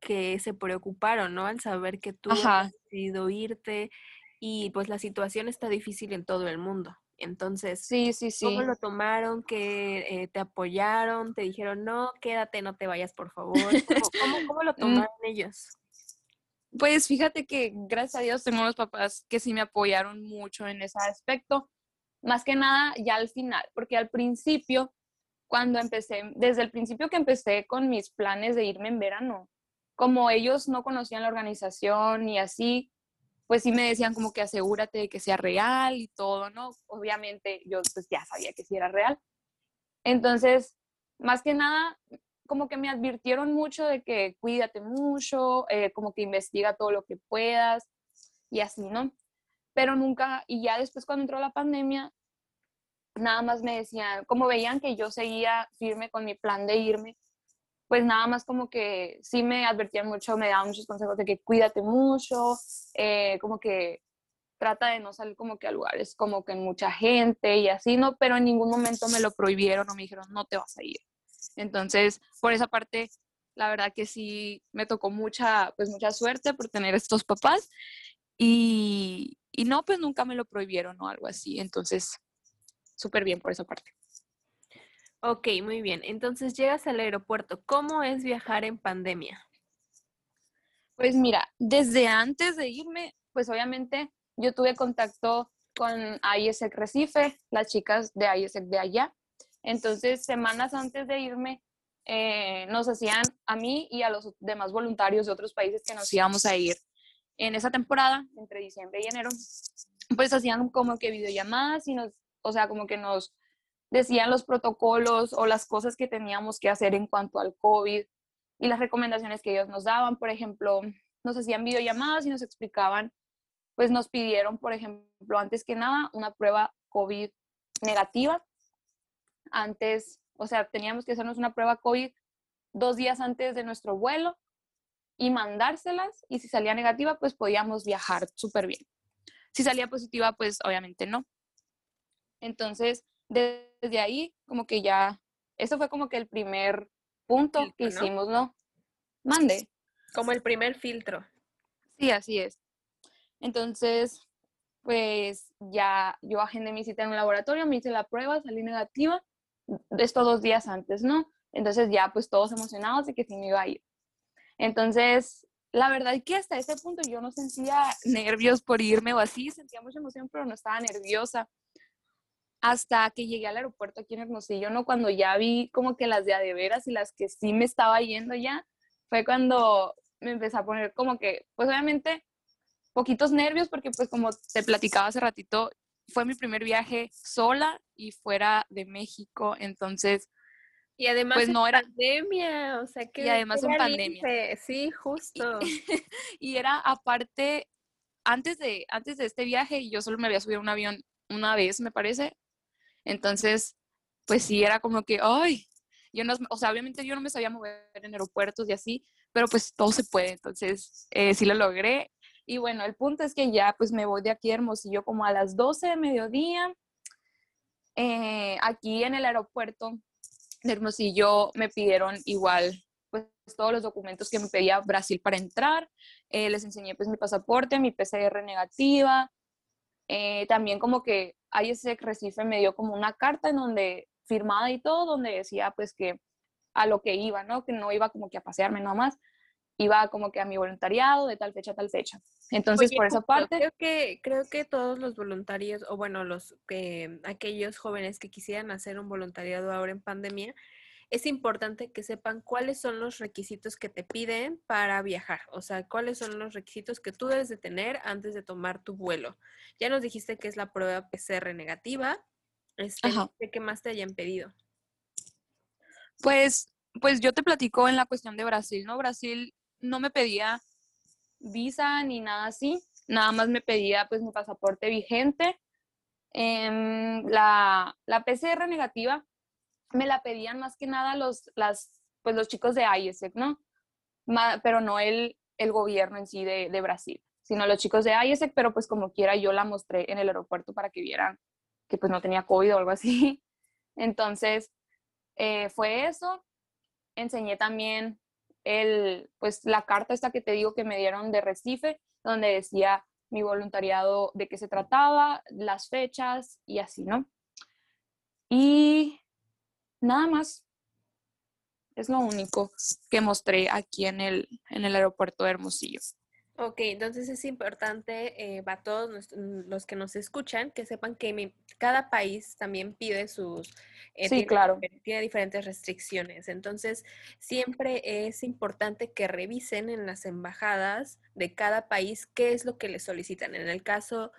que 0.00 0.38
se 0.38 0.52
preocuparon, 0.52 1.34
¿no? 1.34 1.46
Al 1.46 1.60
saber 1.60 1.98
que 1.98 2.12
tú 2.12 2.30
has 2.30 2.72
decidido 2.72 3.30
irte 3.30 3.90
y 4.38 4.70
pues 4.70 4.88
la 4.88 4.98
situación 4.98 5.48
está 5.48 5.70
difícil 5.70 6.12
en 6.12 6.26
todo 6.26 6.46
el 6.46 6.58
mundo. 6.58 6.94
Entonces, 7.16 7.84
sí, 7.84 8.12
sí, 8.12 8.30
sí. 8.30 8.44
¿cómo 8.44 8.62
lo 8.62 8.76
tomaron? 8.76 9.42
¿Que 9.42 10.22
eh, 10.22 10.28
te 10.28 10.40
apoyaron? 10.40 11.34
¿Te 11.34 11.42
dijeron, 11.42 11.84
no, 11.84 12.12
quédate, 12.20 12.62
no 12.62 12.76
te 12.76 12.86
vayas, 12.86 13.12
por 13.12 13.30
favor? 13.30 13.56
¿Cómo, 13.56 14.36
cómo, 14.46 14.62
lo 14.62 14.72
mm. 14.76 14.76
tomaron 14.76 15.16
ellos? 15.24 15.68
Pues 16.76 17.06
fíjate 17.06 17.46
que 17.46 17.72
gracias 17.72 18.20
a 18.20 18.24
Dios 18.24 18.42
tengo 18.42 18.60
unos 18.60 18.74
papás 18.74 19.24
que 19.28 19.38
sí 19.38 19.54
me 19.54 19.60
apoyaron 19.60 20.24
mucho 20.24 20.66
en 20.66 20.82
ese 20.82 20.98
aspecto. 20.98 21.70
Más 22.20 22.42
que 22.42 22.56
nada 22.56 22.94
ya 22.98 23.16
al 23.16 23.28
final, 23.28 23.64
porque 23.74 23.96
al 23.96 24.08
principio, 24.08 24.92
cuando 25.46 25.78
empecé, 25.78 26.22
desde 26.34 26.62
el 26.62 26.70
principio 26.70 27.08
que 27.08 27.16
empecé 27.16 27.66
con 27.66 27.88
mis 27.88 28.10
planes 28.10 28.56
de 28.56 28.64
irme 28.64 28.88
en 28.88 28.98
verano, 28.98 29.48
como 29.94 30.30
ellos 30.30 30.68
no 30.68 30.82
conocían 30.82 31.22
la 31.22 31.28
organización 31.28 32.28
y 32.28 32.38
así, 32.38 32.90
pues 33.46 33.62
sí 33.62 33.72
me 33.72 33.88
decían 33.88 34.14
como 34.14 34.32
que 34.32 34.42
asegúrate 34.42 34.98
de 34.98 35.08
que 35.08 35.20
sea 35.20 35.36
real 35.36 35.96
y 35.96 36.08
todo, 36.08 36.50
¿no? 36.50 36.70
Obviamente 36.86 37.62
yo 37.66 37.80
pues 37.92 38.06
ya 38.10 38.24
sabía 38.24 38.52
que 38.52 38.64
sí 38.64 38.76
era 38.76 38.88
real. 38.88 39.18
Entonces, 40.04 40.76
más 41.18 41.42
que 41.42 41.54
nada, 41.54 41.98
como 42.46 42.68
que 42.68 42.76
me 42.76 42.88
advirtieron 42.88 43.52
mucho 43.52 43.86
de 43.86 44.02
que 44.02 44.36
cuídate 44.40 44.80
mucho, 44.80 45.66
eh, 45.70 45.92
como 45.92 46.12
que 46.12 46.22
investiga 46.22 46.74
todo 46.74 46.90
lo 46.90 47.04
que 47.04 47.16
puedas 47.28 47.88
y 48.50 48.60
así, 48.60 48.82
¿no? 48.82 49.12
Pero 49.74 49.96
nunca, 49.96 50.44
y 50.46 50.62
ya 50.62 50.78
después 50.78 51.06
cuando 51.06 51.22
entró 51.22 51.40
la 51.40 51.52
pandemia, 51.52 52.12
nada 53.16 53.42
más 53.42 53.62
me 53.62 53.76
decían, 53.76 54.24
como 54.26 54.46
veían 54.46 54.80
que 54.80 54.96
yo 54.96 55.10
seguía 55.10 55.68
firme 55.78 56.10
con 56.10 56.24
mi 56.24 56.34
plan 56.34 56.66
de 56.66 56.76
irme, 56.76 57.16
pues 57.88 58.04
nada 58.04 58.26
más 58.26 58.44
como 58.44 58.70
que 58.70 59.18
sí 59.22 59.42
me 59.42 59.66
advertían 59.66 60.06
mucho, 60.06 60.36
me 60.36 60.48
daban 60.48 60.68
muchos 60.68 60.86
consejos 60.86 61.16
de 61.16 61.24
que 61.24 61.38
cuídate 61.38 61.82
mucho, 61.82 62.56
eh, 62.94 63.38
como 63.40 63.58
que 63.58 64.02
trata 64.58 64.88
de 64.88 65.00
no 65.00 65.12
salir 65.12 65.36
como 65.36 65.58
que 65.58 65.66
a 65.66 65.72
lugares 65.72 66.14
como 66.14 66.44
que 66.44 66.54
mucha 66.54 66.90
gente 66.90 67.58
y 67.58 67.68
así, 67.68 67.96
¿no? 67.96 68.16
Pero 68.16 68.36
en 68.36 68.44
ningún 68.44 68.70
momento 68.70 69.08
me 69.08 69.20
lo 69.20 69.30
prohibieron 69.32 69.88
o 69.90 69.94
me 69.94 70.02
dijeron, 70.02 70.26
no 70.30 70.44
te 70.44 70.56
vas 70.56 70.76
a 70.78 70.82
ir. 70.82 70.96
Entonces, 71.56 72.20
por 72.40 72.52
esa 72.52 72.66
parte, 72.66 73.10
la 73.54 73.68
verdad 73.68 73.92
que 73.94 74.06
sí 74.06 74.62
me 74.72 74.86
tocó 74.86 75.10
mucha, 75.10 75.72
pues 75.76 75.90
mucha 75.90 76.10
suerte 76.10 76.54
por 76.54 76.68
tener 76.68 76.94
estos 76.94 77.24
papás 77.24 77.68
y, 78.38 79.38
y 79.52 79.64
no, 79.64 79.84
pues 79.84 79.98
nunca 79.98 80.24
me 80.24 80.34
lo 80.34 80.44
prohibieron 80.44 81.00
o 81.00 81.08
algo 81.08 81.26
así. 81.26 81.60
Entonces, 81.60 82.16
súper 82.96 83.24
bien 83.24 83.40
por 83.40 83.52
esa 83.52 83.64
parte. 83.64 83.90
Ok, 85.26 85.48
muy 85.62 85.80
bien. 85.80 86.02
Entonces 86.04 86.52
llegas 86.52 86.86
al 86.86 87.00
aeropuerto. 87.00 87.62
¿Cómo 87.64 88.02
es 88.02 88.22
viajar 88.22 88.62
en 88.62 88.76
pandemia? 88.76 89.42
Pues 90.96 91.16
mira, 91.16 91.48
desde 91.58 92.08
antes 92.08 92.56
de 92.56 92.68
irme, 92.68 93.16
pues 93.32 93.48
obviamente 93.48 94.12
yo 94.36 94.52
tuve 94.52 94.74
contacto 94.74 95.50
con 95.74 96.20
IESEC 96.38 96.74
Recife, 96.74 97.38
las 97.50 97.68
chicas 97.68 98.12
de 98.12 98.26
IESEC 98.36 98.64
de 98.64 98.78
allá. 98.78 99.14
Entonces, 99.62 100.26
semanas 100.26 100.74
antes 100.74 101.06
de 101.06 101.18
irme, 101.18 101.62
eh, 102.04 102.66
nos 102.66 102.86
hacían 102.90 103.22
a 103.46 103.56
mí 103.56 103.88
y 103.90 104.02
a 104.02 104.10
los 104.10 104.34
demás 104.40 104.72
voluntarios 104.72 105.24
de 105.24 105.32
otros 105.32 105.54
países 105.54 105.82
que 105.86 105.94
nos 105.94 106.12
íbamos 106.12 106.44
a 106.44 106.54
ir 106.54 106.76
en 107.38 107.54
esa 107.54 107.70
temporada, 107.70 108.26
entre 108.36 108.60
diciembre 108.60 109.00
y 109.02 109.06
enero, 109.06 109.30
pues 110.16 110.34
hacían 110.34 110.68
como 110.68 110.98
que 110.98 111.10
videollamadas 111.10 111.88
y 111.88 111.94
nos, 111.94 112.12
o 112.42 112.52
sea, 112.52 112.68
como 112.68 112.86
que 112.86 112.98
nos 112.98 113.34
decían 113.90 114.30
los 114.30 114.44
protocolos 114.44 115.32
o 115.32 115.46
las 115.46 115.66
cosas 115.66 115.96
que 115.96 116.08
teníamos 116.08 116.58
que 116.58 116.68
hacer 116.68 116.94
en 116.94 117.06
cuanto 117.06 117.38
al 117.38 117.54
COVID 117.56 118.04
y 118.58 118.68
las 118.68 118.78
recomendaciones 118.78 119.42
que 119.42 119.52
ellos 119.52 119.68
nos 119.68 119.84
daban. 119.84 120.16
Por 120.16 120.30
ejemplo, 120.30 120.80
nos 121.22 121.36
hacían 121.36 121.64
videollamadas 121.64 122.26
y 122.26 122.30
nos 122.30 122.42
explicaban, 122.42 123.12
pues 123.74 123.90
nos 123.90 124.08
pidieron, 124.08 124.58
por 124.58 124.72
ejemplo, 124.72 125.38
antes 125.38 125.64
que 125.64 125.74
nada, 125.74 126.10
una 126.12 126.32
prueba 126.32 126.74
COVID 126.88 127.30
negativa. 127.82 128.44
Antes, 129.50 130.20
o 130.36 130.46
sea, 130.46 130.68
teníamos 130.68 131.04
que 131.04 131.12
hacernos 131.12 131.38
una 131.38 131.54
prueba 131.54 131.76
COVID 131.76 132.12
dos 132.72 132.96
días 132.96 133.20
antes 133.20 133.54
de 133.54 133.64
nuestro 133.64 133.96
vuelo 133.96 134.36
y 135.16 135.30
mandárselas 135.30 136.24
y 136.28 136.40
si 136.40 136.48
salía 136.48 136.74
negativa, 136.74 137.18
pues 137.18 137.34
podíamos 137.34 137.84
viajar 137.84 138.26
súper 138.34 138.66
bien. 138.66 138.86
Si 139.52 139.62
salía 139.62 139.86
positiva, 139.86 140.32
pues 140.32 140.58
obviamente 140.64 141.06
no. 141.06 141.24
Entonces, 142.40 143.04
desde 143.34 144.00
ahí, 144.00 144.34
como 144.46 144.66
que 144.66 144.82
ya, 144.82 145.20
eso 145.58 145.76
fue 145.76 145.88
como 145.88 146.08
que 146.08 146.16
el 146.16 146.26
primer 146.26 146.88
punto 147.26 147.60
que 147.76 147.84
hicimos, 147.84 148.28
¿no? 148.28 148.56
Mande. 149.22 149.68
Como 150.14 150.32
el 150.32 150.42
primer 150.42 150.74
filtro. 150.74 151.24
Sí, 151.98 152.10
así 152.10 152.38
es. 152.38 152.58
Entonces, 153.40 154.28
pues 154.82 155.52
ya 155.58 156.18
yo 156.22 156.40
agendé 156.40 156.72
mi 156.72 156.84
cita 156.84 157.02
en 157.02 157.10
un 157.10 157.16
laboratorio, 157.16 157.66
me 157.66 157.76
hice 157.76 157.90
la 157.90 158.04
prueba, 158.04 158.40
salí 158.42 158.62
negativa, 158.62 159.22
esto 159.98 160.24
dos 160.24 160.42
días 160.42 160.68
antes, 160.68 161.02
¿no? 161.02 161.30
Entonces 161.52 161.88
ya 161.90 162.12
pues 162.12 162.28
todos 162.28 162.52
emocionados 162.52 163.06
de 163.06 163.14
que 163.14 163.24
sí 163.24 163.36
me 163.36 163.48
iba 163.48 163.60
a 163.60 163.68
ir. 163.68 163.82
Entonces, 164.58 165.46
la 165.72 165.88
verdad 165.88 166.14
es 166.14 166.22
que 166.22 166.36
hasta 166.36 166.58
ese 166.58 166.76
punto 166.76 167.02
yo 167.08 167.20
no 167.20 167.32
sentía 167.32 167.84
nervios 168.04 168.62
por 168.62 168.80
irme 168.80 169.14
o 169.14 169.18
así, 169.18 169.50
sentía 169.50 169.80
mucha 169.80 169.98
emoción, 169.98 170.28
pero 170.28 170.44
no 170.44 170.54
estaba 170.54 170.80
nerviosa 170.80 171.48
hasta 172.64 173.10
que 173.10 173.26
llegué 173.26 173.46
al 173.46 173.58
aeropuerto 173.58 174.00
aquí 174.00 174.14
en 174.14 174.20
Hermosillo, 174.20 174.70
¿no? 174.70 174.86
Cuando 174.86 175.10
ya 175.10 175.36
vi 175.36 175.68
como 175.70 175.98
que 175.98 176.06
las 176.06 176.24
de 176.24 176.32
a 176.32 176.38
de 176.38 176.54
veras 176.54 176.88
y 176.88 176.92
las 176.92 177.12
que 177.12 177.28
sí 177.28 177.52
me 177.52 177.66
estaba 177.66 178.00
yendo 178.00 178.34
ya, 178.34 178.66
fue 179.10 179.22
cuando 179.22 179.94
me 180.20 180.30
empecé 180.30 180.56
a 180.56 180.64
poner 180.64 180.94
como 180.94 181.18
que, 181.18 181.44
pues 181.56 181.68
obviamente, 181.68 182.24
poquitos 182.94 183.32
nervios 183.32 183.68
porque 183.68 183.90
pues 183.90 184.08
como 184.08 184.30
te 184.54 184.62
platicaba 184.62 185.08
hace 185.08 185.20
ratito, 185.20 185.70
fue 186.08 186.24
mi 186.24 186.34
primer 186.34 186.64
viaje 186.64 187.10
sola 187.12 187.78
y 187.94 188.12
fuera 188.12 188.64
de 188.70 188.86
México, 188.86 189.54
entonces 189.58 190.30
Y 190.96 191.08
además 191.08 191.36
pues 191.36 191.48
en 191.48 191.52
no 191.52 191.66
era, 191.68 191.82
pandemia, 191.82 192.80
o 192.80 192.86
sea 192.86 193.04
que... 193.10 193.26
y 193.26 193.28
además 193.28 193.62
en 193.62 193.76
pandemia. 193.76 194.56
Sí, 194.56 194.90
justo. 194.90 195.58
Y 196.40 196.56
era 196.56 196.78
aparte, 196.78 197.68
antes 198.24 198.56
de, 198.56 198.86
antes 198.88 199.18
de 199.18 199.26
este 199.26 199.44
viaje, 199.44 199.90
yo 199.90 200.00
solo 200.00 200.16
me 200.16 200.28
había 200.28 200.40
subido 200.40 200.60
a 200.60 200.62
un 200.62 200.70
avión 200.70 201.04
una 201.28 201.56
vez, 201.56 201.78
me 201.80 201.90
parece. 201.90 202.34
Entonces, 203.04 203.76
pues 204.26 204.42
sí, 204.44 204.64
era 204.64 204.80
como 204.80 205.02
que, 205.02 205.18
ay, 205.22 205.66
yo 206.12 206.24
no, 206.24 206.34
o 206.50 206.56
sea, 206.56 206.70
obviamente 206.70 207.04
yo 207.04 207.14
no 207.14 207.20
me 207.20 207.30
sabía 207.30 207.50
mover 207.50 207.88
en 207.94 208.12
aeropuertos 208.12 208.68
y 208.68 208.72
así, 208.72 209.06
pero 209.32 209.46
pues 209.48 209.74
todo 209.74 209.90
se 209.92 210.04
puede, 210.04 210.30
entonces 210.32 211.06
eh, 211.10 211.34
sí 211.34 211.44
lo 211.44 211.54
logré. 211.54 212.12
Y 212.46 212.58
bueno, 212.58 212.84
el 212.84 212.94
punto 212.94 213.24
es 213.24 213.34
que 213.34 213.50
ya 213.50 213.74
pues 213.76 213.90
me 213.90 214.06
voy 214.06 214.22
de 214.22 214.30
aquí 214.30 214.50
a 214.50 214.54
Hermosillo 214.54 215.04
como 215.04 215.24
a 215.24 215.32
las 215.32 215.56
12 215.56 215.88
de 215.88 215.96
mediodía. 215.96 216.74
Eh, 217.96 218.58
aquí 218.60 219.02
en 219.04 219.14
el 219.14 219.24
aeropuerto 219.24 219.98
de 220.62 220.72
Hermosillo 220.72 221.50
me 221.54 221.68
pidieron 221.68 222.16
igual 222.24 222.84
pues 223.10 223.26
todos 223.56 223.72
los 223.72 223.82
documentos 223.82 224.28
que 224.30 224.38
me 224.38 224.48
pedía 224.48 224.80
Brasil 224.80 225.20
para 225.20 225.36
entrar. 225.36 225.88
Eh, 226.30 226.50
les 226.50 226.64
enseñé 226.64 226.94
pues 226.94 227.08
mi 227.08 227.16
pasaporte, 227.16 227.78
mi 227.78 227.90
PCR 227.90 228.42
negativa. 228.44 229.30
Eh, 230.08 230.46
también 230.48 230.78
como 230.78 231.02
que 231.02 231.36
ISEC 231.52 232.02
Recife 232.02 232.44
me 232.44 232.58
dio 232.58 232.74
como 232.74 232.94
una 232.94 233.14
carta 233.14 233.48
en 233.48 233.56
donde 233.56 234.08
firmada 234.26 234.70
y 234.70 234.80
todo, 234.80 235.06
donde 235.06 235.30
decía 235.30 235.72
pues 235.72 235.94
que 235.94 236.20
a 236.74 236.86
lo 236.86 237.02
que 237.02 237.14
iba, 237.14 237.44
¿no? 237.44 237.64
Que 237.64 237.72
no 237.72 237.92
iba 237.92 238.10
como 238.10 238.28
que 238.28 238.38
a 238.38 238.42
pasearme 238.42 238.80
nada 238.80 238.94
más, 238.94 239.18
iba 239.78 240.08
como 240.08 240.30
que 240.30 240.40
a 240.40 240.44
mi 240.44 240.56
voluntariado 240.56 241.26
de 241.26 241.36
tal 241.36 241.52
fecha 241.52 241.72
a 241.72 241.74
tal 241.74 241.90
fecha. 241.90 242.20
Entonces, 242.50 242.90
Oye, 242.90 242.96
por 242.96 243.06
esa 243.06 243.20
parte, 243.22 243.56
Creo 243.56 243.72
que, 243.78 244.20
creo 244.22 244.42
que 244.50 244.64
todos 244.64 244.98
los 244.98 245.16
voluntarios, 245.16 245.84
o 245.88 245.96
bueno, 245.96 246.24
los 246.24 246.56
que 246.68 247.20
aquellos 247.24 247.78
jóvenes 247.78 248.18
que 248.18 248.30
quisieran 248.30 248.70
hacer 248.70 248.98
un 248.98 249.08
voluntariado 249.08 249.72
ahora 249.72 249.92
en 249.92 250.00
pandemia, 250.00 250.54
es 251.14 251.26
importante 251.26 251.92
que 251.92 252.02
sepan 252.02 252.40
cuáles 252.40 252.80
son 252.80 252.98
los 252.98 253.18
requisitos 253.18 253.76
que 253.76 253.88
te 253.88 254.02
piden 254.02 254.60
para 254.66 255.00
viajar. 255.00 255.42
O 255.52 255.62
sea, 255.62 255.86
cuáles 255.86 256.18
son 256.18 256.40
los 256.40 256.54
requisitos 256.54 256.98
que 256.98 257.12
tú 257.12 257.28
debes 257.28 257.48
de 257.48 257.56
tener 257.56 258.00
antes 258.02 258.34
de 258.34 258.42
tomar 258.42 258.82
tu 258.82 258.96
vuelo. 258.96 259.38
Ya 259.78 259.88
nos 259.88 260.02
dijiste 260.02 260.36
que 260.38 260.48
es 260.48 260.56
la 260.56 260.72
prueba 260.72 261.08
PCR 261.10 261.54
negativa. 261.54 262.18
Este, 262.76 263.12
sé 263.12 263.50
qué 263.52 263.60
más 263.60 263.80
te 263.80 263.90
hayan 263.90 264.16
pedido. 264.16 264.52
pues, 266.20 266.74
pues 267.00 267.20
yo 267.20 267.32
te 267.32 267.44
platico 267.44 267.88
en 267.88 267.94
la 267.94 268.06
cuestión 268.06 268.36
de 268.36 268.44
Brasil, 268.44 268.84
¿no? 268.84 268.98
Brasil 268.98 269.54
no 269.78 270.00
me 270.00 270.10
pedía 270.10 270.60
visa 271.38 272.02
ni 272.02 272.18
nada 272.18 272.46
así, 272.46 272.82
nada 273.06 273.30
más 273.30 273.48
me 273.48 273.60
pedía 273.60 274.08
pues 274.08 274.20
mi 274.20 274.32
pasaporte 274.32 274.88
vigente. 274.88 275.60
Em, 276.32 277.24
la, 277.28 277.96
la 278.04 278.24
PCR 278.24 278.66
negativa 278.66 279.24
me 279.94 280.06
la 280.06 280.22
pedían 280.22 280.58
más 280.58 280.76
que 280.76 280.86
nada 280.86 281.16
los, 281.16 281.50
las, 281.54 281.90
pues 282.22 282.34
los 282.34 282.48
chicos 282.48 282.74
de 282.74 282.84
IESEC, 282.84 283.34
¿no? 283.34 283.58
Pero 284.62 284.80
no 284.80 284.98
el, 284.98 285.38
el 285.56 285.72
gobierno 285.72 286.18
en 286.18 286.26
sí 286.26 286.44
de, 286.44 286.68
de 286.70 286.80
Brasil, 286.80 287.22
sino 287.42 287.66
los 287.66 287.78
chicos 287.78 288.04
de 288.04 288.12
IESEC, 288.12 288.52
pero 288.54 288.72
pues 288.72 288.86
como 288.86 289.12
quiera 289.12 289.36
yo 289.36 289.52
la 289.52 289.64
mostré 289.64 290.10
en 290.10 290.18
el 290.18 290.28
aeropuerto 290.28 290.72
para 290.74 290.90
que 290.90 291.00
vieran 291.00 291.38
que 291.88 291.98
pues 291.98 292.10
no 292.10 292.20
tenía 292.20 292.46
COVID 292.46 292.74
o 292.74 292.78
algo 292.78 292.90
así. 292.90 293.42
Entonces, 293.96 294.72
eh, 295.36 295.68
fue 295.70 296.06
eso. 296.06 296.44
Enseñé 297.14 297.56
también 297.56 298.18
el, 298.64 299.30
pues 299.38 299.64
la 299.64 299.82
carta 299.82 300.14
esta 300.14 300.30
que 300.30 300.40
te 300.40 300.52
digo 300.52 300.74
que 300.74 300.84
me 300.84 300.98
dieron 300.98 301.30
de 301.30 301.40
Recife, 301.40 302.00
donde 302.24 302.48
decía 302.48 303.04
mi 303.30 303.42
voluntariado, 303.42 304.32
de 304.34 304.48
qué 304.48 304.58
se 304.58 304.68
trataba, 304.68 305.42
las 305.50 305.88
fechas 305.88 306.60
y 306.66 306.78
así, 306.78 307.04
¿no? 307.04 307.26
Y 308.48 308.93
nada 310.04 310.26
más. 310.28 310.64
Es 311.96 312.08
lo 312.08 312.20
único 312.20 312.70
que 313.10 313.20
mostré 313.20 313.68
aquí 313.70 314.06
en 314.06 314.20
el, 314.20 314.48
en 314.70 314.84
el 314.84 314.94
aeropuerto 314.94 315.42
de 315.44 315.50
Hermosillo. 315.50 316.00
Ok, 316.56 316.76
entonces 316.80 317.28
es 317.28 317.44
importante 317.44 318.56
eh, 318.58 318.62
para 318.62 318.80
todos 318.84 319.10
mm, 319.36 319.68
los 319.68 319.86
que 319.86 319.96
nos 319.96 320.14
escuchan 320.14 320.70
que 320.70 320.86
sepan 320.86 321.16
que 321.16 321.32
mi- 321.32 321.52
cada 321.78 322.10
país 322.10 322.56
también 322.56 322.94
pide 322.94 323.26
sus, 323.26 323.74
eh, 324.14 324.30
Sí, 324.30 324.36
tiene, 324.36 324.46
claro. 324.46 324.78
tiene 325.02 325.20
diferentes 325.20 325.64
restricciones. 325.64 326.48
Entonces, 326.48 327.04
siempre 327.40 328.02
es 328.28 328.44
importante 328.44 329.10
que 329.12 329.26
revisen 329.26 329.90
en 329.90 330.06
las 330.06 330.26
embajadas 330.26 331.18
de 331.34 331.54
cada 331.56 331.88
país 331.88 332.26
qué 332.34 332.52
es 332.52 332.64
lo 332.64 332.78
que 332.78 332.88
les 332.88 333.02
solicitan. 333.02 333.56
En 333.56 333.68
el 333.68 333.82
caso 333.82 334.30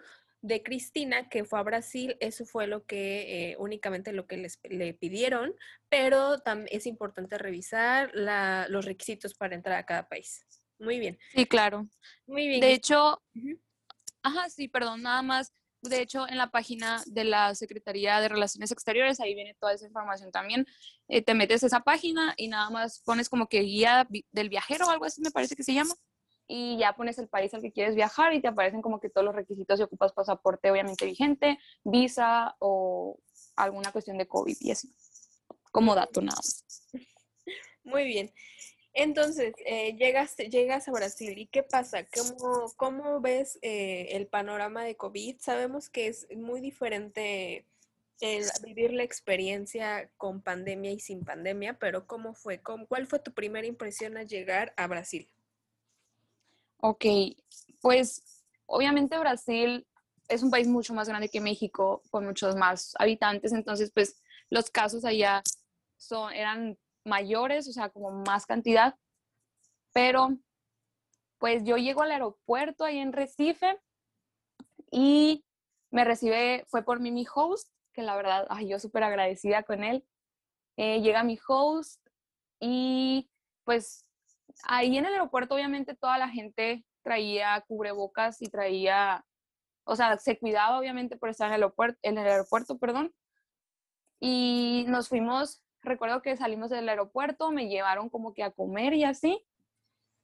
de 0.45 0.61
Cristina, 0.63 1.27
que 1.29 1.43
fue 1.45 1.59
a 1.59 1.63
Brasil, 1.63 2.15
eso 2.19 2.45
fue 2.45 2.67
lo 2.67 2.85
que 2.85 3.51
eh, 3.51 3.55
únicamente 3.57 4.13
lo 4.13 4.27
que 4.27 4.37
les 4.37 4.59
le 4.63 4.93
pidieron, 4.93 5.53
pero 5.89 6.39
también 6.39 6.69
es 6.71 6.85
importante 6.85 7.37
revisar 7.37 8.11
la- 8.13 8.67
los 8.69 8.85
requisitos 8.85 9.33
para 9.33 9.55
entrar 9.55 9.77
a 9.77 9.85
cada 9.85 10.07
país. 10.07 10.45
Muy 10.79 10.99
bien. 10.99 11.17
Sí, 11.33 11.45
claro. 11.45 11.87
Muy 12.27 12.47
bien. 12.47 12.61
De 12.61 12.73
hecho, 12.73 13.21
Ujú. 13.35 13.59
Ajá, 14.23 14.49
sí, 14.49 14.67
perdón, 14.67 15.01
nada 15.03 15.21
más. 15.21 15.51
De 15.81 16.01
hecho, 16.01 16.27
en 16.27 16.37
la 16.37 16.49
página 16.49 17.03
de 17.05 17.23
la 17.25 17.53
Secretaría 17.53 18.19
de 18.19 18.27
Relaciones 18.27 18.71
Exteriores, 18.71 19.19
ahí 19.19 19.35
viene 19.35 19.53
toda 19.59 19.73
esa 19.73 19.85
información 19.85 20.31
también. 20.31 20.65
Eh, 21.07 21.21
te 21.21 21.35
metes 21.35 21.63
a 21.63 21.67
esa 21.67 21.81
página 21.81 22.33
y 22.37 22.47
nada 22.47 22.69
más 22.71 23.01
pones 23.05 23.29
como 23.29 23.47
que 23.47 23.59
guía 23.61 24.07
del 24.31 24.49
viajero 24.49 24.87
o 24.87 24.89
algo 24.89 25.05
así, 25.05 25.21
me 25.21 25.29
parece 25.31 25.55
que 25.55 25.63
se 25.63 25.73
llama. 25.75 25.93
Y 26.47 26.77
ya 26.77 26.95
pones 26.95 27.17
el 27.17 27.27
país 27.27 27.53
al 27.53 27.61
que 27.61 27.71
quieres 27.71 27.95
viajar 27.95 28.33
y 28.33 28.41
te 28.41 28.47
aparecen 28.47 28.81
como 28.81 28.99
que 28.99 29.09
todos 29.09 29.25
los 29.25 29.35
requisitos 29.35 29.79
y 29.79 29.83
ocupas 29.83 30.13
pasaporte 30.13 30.69
obviamente 30.69 31.05
vigente, 31.05 31.57
visa 31.83 32.55
o 32.59 33.19
alguna 33.55 33.91
cuestión 33.91 34.17
de 34.17 34.27
COVID 34.27 34.57
y 34.59 34.71
así. 34.71 34.93
Como 35.71 35.95
dato 35.95 36.21
nada 36.21 36.37
más. 36.37 36.65
Muy 37.83 38.05
bien. 38.05 38.31
Entonces, 38.93 39.53
eh, 39.65 39.93
llegas, 39.97 40.37
llegas 40.37 40.87
a 40.87 40.91
Brasil 40.91 41.37
y 41.37 41.47
¿qué 41.47 41.63
pasa? 41.63 42.05
¿Cómo, 42.07 42.71
cómo 42.77 43.19
ves 43.19 43.59
eh, 43.61 44.07
el 44.11 44.27
panorama 44.27 44.83
de 44.85 44.95
COVID? 44.95 45.37
Sabemos 45.39 45.89
que 45.89 46.07
es 46.07 46.27
muy 46.35 46.61
diferente 46.61 47.65
el 48.21 48.45
vivir 48.63 48.93
la 48.93 49.03
experiencia 49.03 50.09
con 50.15 50.41
pandemia 50.41 50.91
y 50.91 51.01
sin 51.01 51.25
pandemia, 51.25 51.77
pero 51.77 52.07
¿cómo 52.07 52.33
fue? 52.33 52.61
¿Cómo- 52.61 52.87
¿Cuál 52.87 53.07
fue 53.07 53.19
tu 53.19 53.33
primera 53.33 53.67
impresión 53.67 54.15
al 54.15 54.27
llegar 54.27 54.73
a 54.77 54.87
Brasil? 54.87 55.27
Ok, 56.87 57.03
pues 57.81 58.43
obviamente 58.67 59.17
Brasil 59.17 59.87
es 60.27 60.43
un 60.43 60.51
país 60.51 60.67
mucho 60.67 60.93
más 60.93 61.09
grande 61.09 61.29
que 61.29 61.41
México, 61.41 62.03
con 62.11 62.27
muchos 62.27 62.55
más 62.55 62.93
habitantes, 62.99 63.53
entonces 63.53 63.91
pues 63.91 64.21
los 64.51 64.69
casos 64.69 65.03
allá 65.03 65.41
son, 65.97 66.31
eran 66.31 66.77
mayores, 67.03 67.67
o 67.67 67.71
sea, 67.71 67.89
como 67.89 68.11
más 68.11 68.45
cantidad, 68.45 68.93
pero 69.93 70.37
pues 71.39 71.63
yo 71.63 71.77
llego 71.77 72.03
al 72.03 72.11
aeropuerto 72.11 72.83
ahí 72.83 72.99
en 72.99 73.13
Recife 73.13 73.79
y 74.91 75.43
me 75.89 76.03
recibe, 76.03 76.65
fue 76.67 76.83
por 76.83 76.99
mí 76.99 77.09
mi 77.09 77.25
host, 77.33 77.67
que 77.93 78.03
la 78.03 78.15
verdad, 78.15 78.45
ay, 78.51 78.67
yo 78.67 78.79
súper 78.79 79.01
agradecida 79.01 79.63
con 79.63 79.83
él. 79.83 80.05
Eh, 80.77 81.01
llega 81.01 81.23
mi 81.23 81.39
host 81.47 81.99
y 82.59 83.27
pues 83.63 84.05
ahí 84.63 84.97
en 84.97 85.05
el 85.05 85.13
aeropuerto 85.13 85.55
obviamente 85.55 85.95
toda 85.95 86.17
la 86.17 86.29
gente 86.29 86.85
traía 87.03 87.61
cubrebocas 87.67 88.41
y 88.41 88.49
traía, 88.49 89.25
o 89.83 89.95
sea, 89.95 90.17
se 90.17 90.39
cuidaba 90.39 90.79
obviamente 90.79 91.17
por 91.17 91.29
estar 91.29 91.47
en 91.47 91.53
el 91.53 91.61
aeropuerto, 91.63 91.99
en 92.01 92.17
el 92.17 92.27
aeropuerto, 92.27 92.77
perdón. 92.77 93.13
Y 94.19 94.85
nos 94.87 95.09
fuimos, 95.09 95.63
recuerdo 95.81 96.21
que 96.21 96.35
salimos 96.35 96.69
del 96.71 96.89
aeropuerto, 96.89 97.51
me 97.51 97.67
llevaron 97.67 98.09
como 98.09 98.33
que 98.33 98.43
a 98.43 98.51
comer 98.51 98.93
y 98.93 99.03
así. 99.03 99.45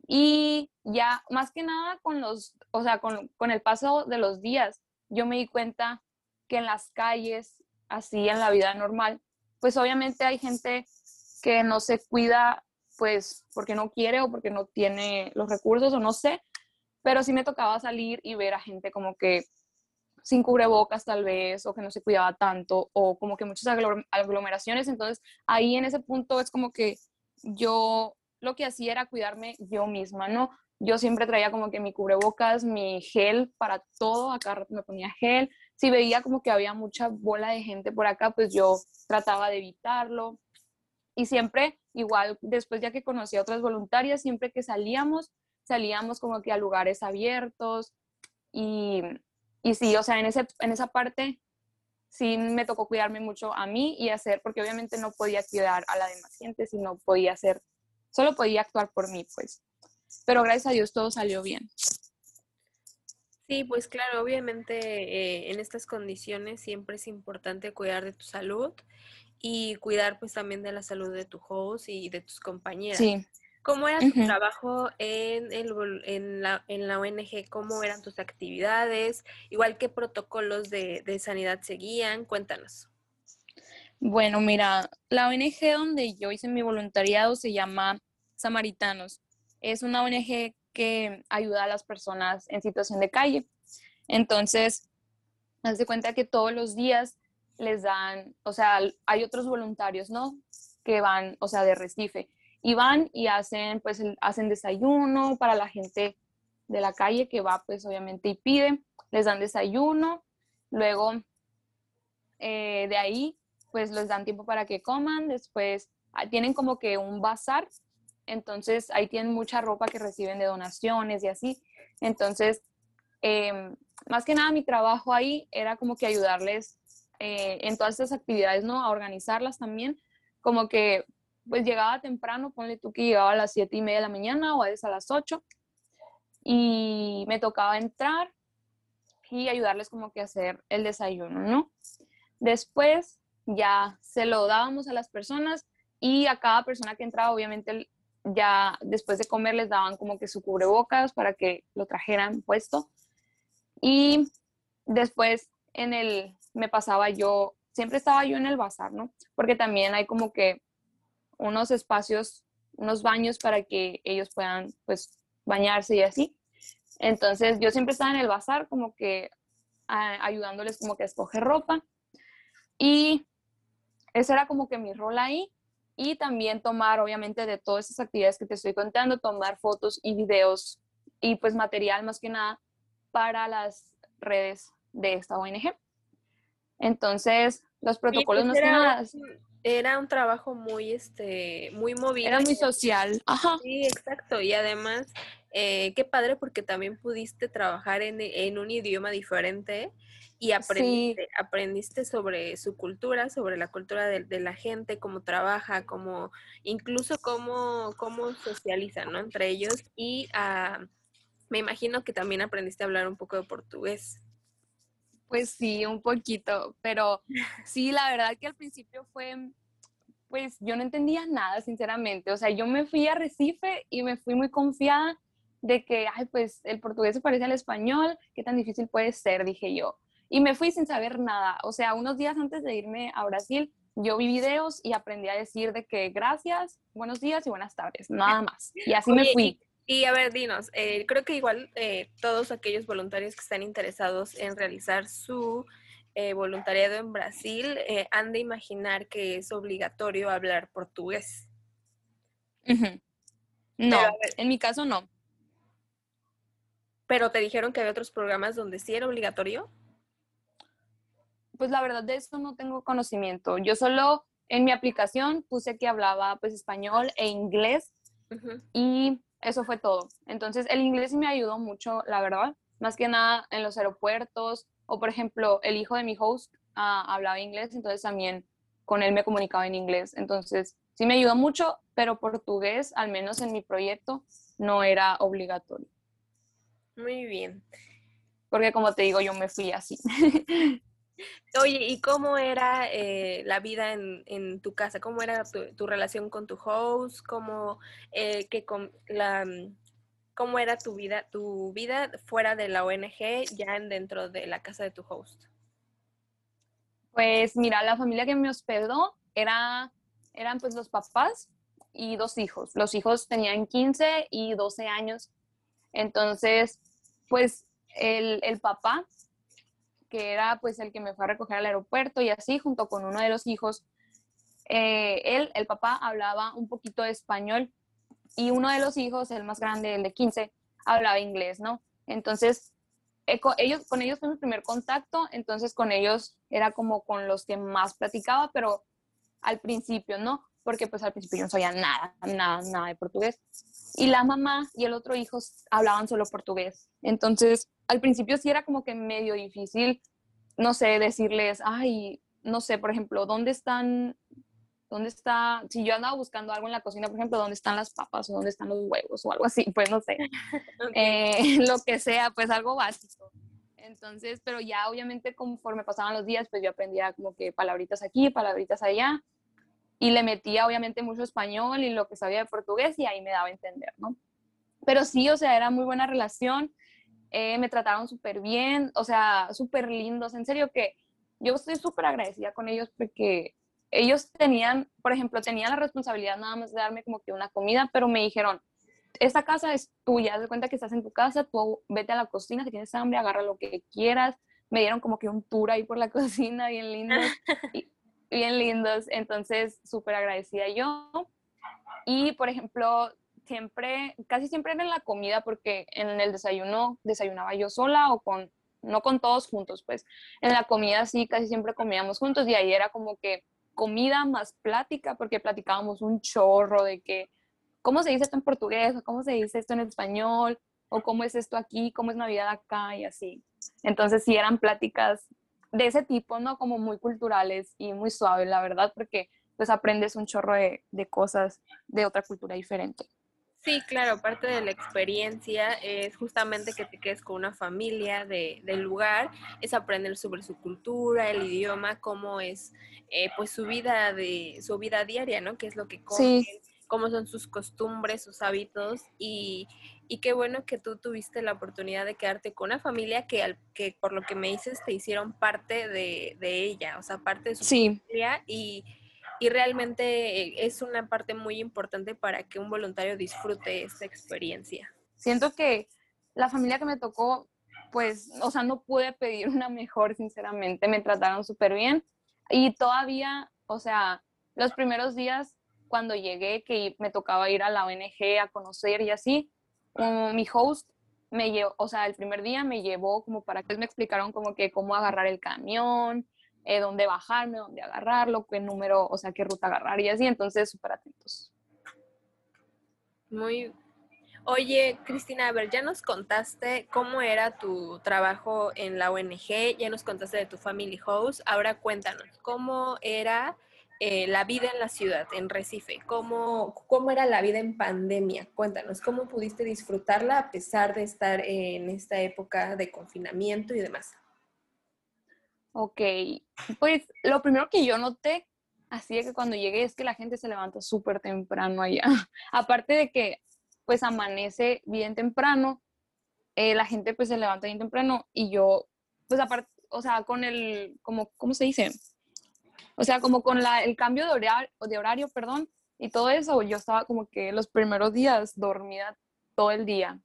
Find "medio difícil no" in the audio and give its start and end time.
348.95-350.73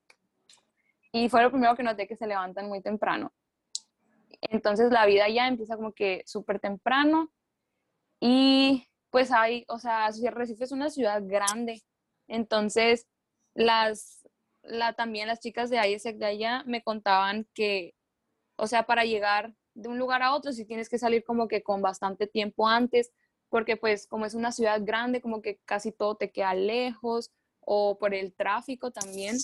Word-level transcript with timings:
Y 1.13 1.29
fue 1.29 1.43
lo 1.43 1.51
primero 1.51 1.77
que 1.77 1.83
noté 1.83 2.07
que 2.07 2.17
se 2.17 2.27
levantan 2.27 2.69
muy 2.69 2.81
temprano. 2.81 3.33
Entonces 4.41 4.91
la 4.91 5.07
vida 5.07 5.29
ya 5.29 5.49
empieza 5.49 5.77
como 5.77 5.93
que 5.93 6.23
súper 6.27 6.61
temprano 6.61 7.31
y 8.21 8.87
pues 9.11 9.33
hay, 9.33 9.65
o 9.69 9.79
sea, 9.79 10.11
Recife 10.31 10.65
es 10.65 10.73
una 10.73 10.91
ciudad 10.91 11.23
grande, 11.25 11.83
entonces 12.29 13.07
las, 13.55 14.29
la, 14.63 14.93
también 14.95 15.29
las 15.29 15.41
chicas 15.41 15.71
de 15.71 15.89
ISEC 15.89 16.17
de 16.19 16.27
allá 16.27 16.65
me 16.67 16.83
contaban 16.83 17.47
que, 17.55 17.95
o 18.57 18.67
sea, 18.67 18.85
para 18.85 19.05
llegar 19.05 19.55
de 19.77 19.89
un 19.89 19.99
lugar 19.99 20.23
a 20.23 20.35
otro, 20.35 20.53
si 20.53 20.65
tienes 20.65 20.89
que 20.89 20.99
salir 20.99 21.23
como 21.23 21.49
que 21.49 21.63
con 21.63 21.83
bastante 21.83 22.27
tiempo 22.27 22.67
antes, 22.67 23.13
porque 23.51 23.77
pues 23.77 24.07
como 24.07 24.25
es 24.25 24.35
una 24.35 24.51
ciudad 24.51 24.81
grande, 24.83 25.21
como 25.21 25.43
que 25.43 25.59
casi 25.65 25.93
todo 25.93 26.17
te 26.17 26.33
queda 26.33 26.55
lejos 26.55 27.31
o 27.61 27.99
por 27.99 28.15
el 28.15 28.33
tráfico 28.33 28.91
también. 28.91 29.37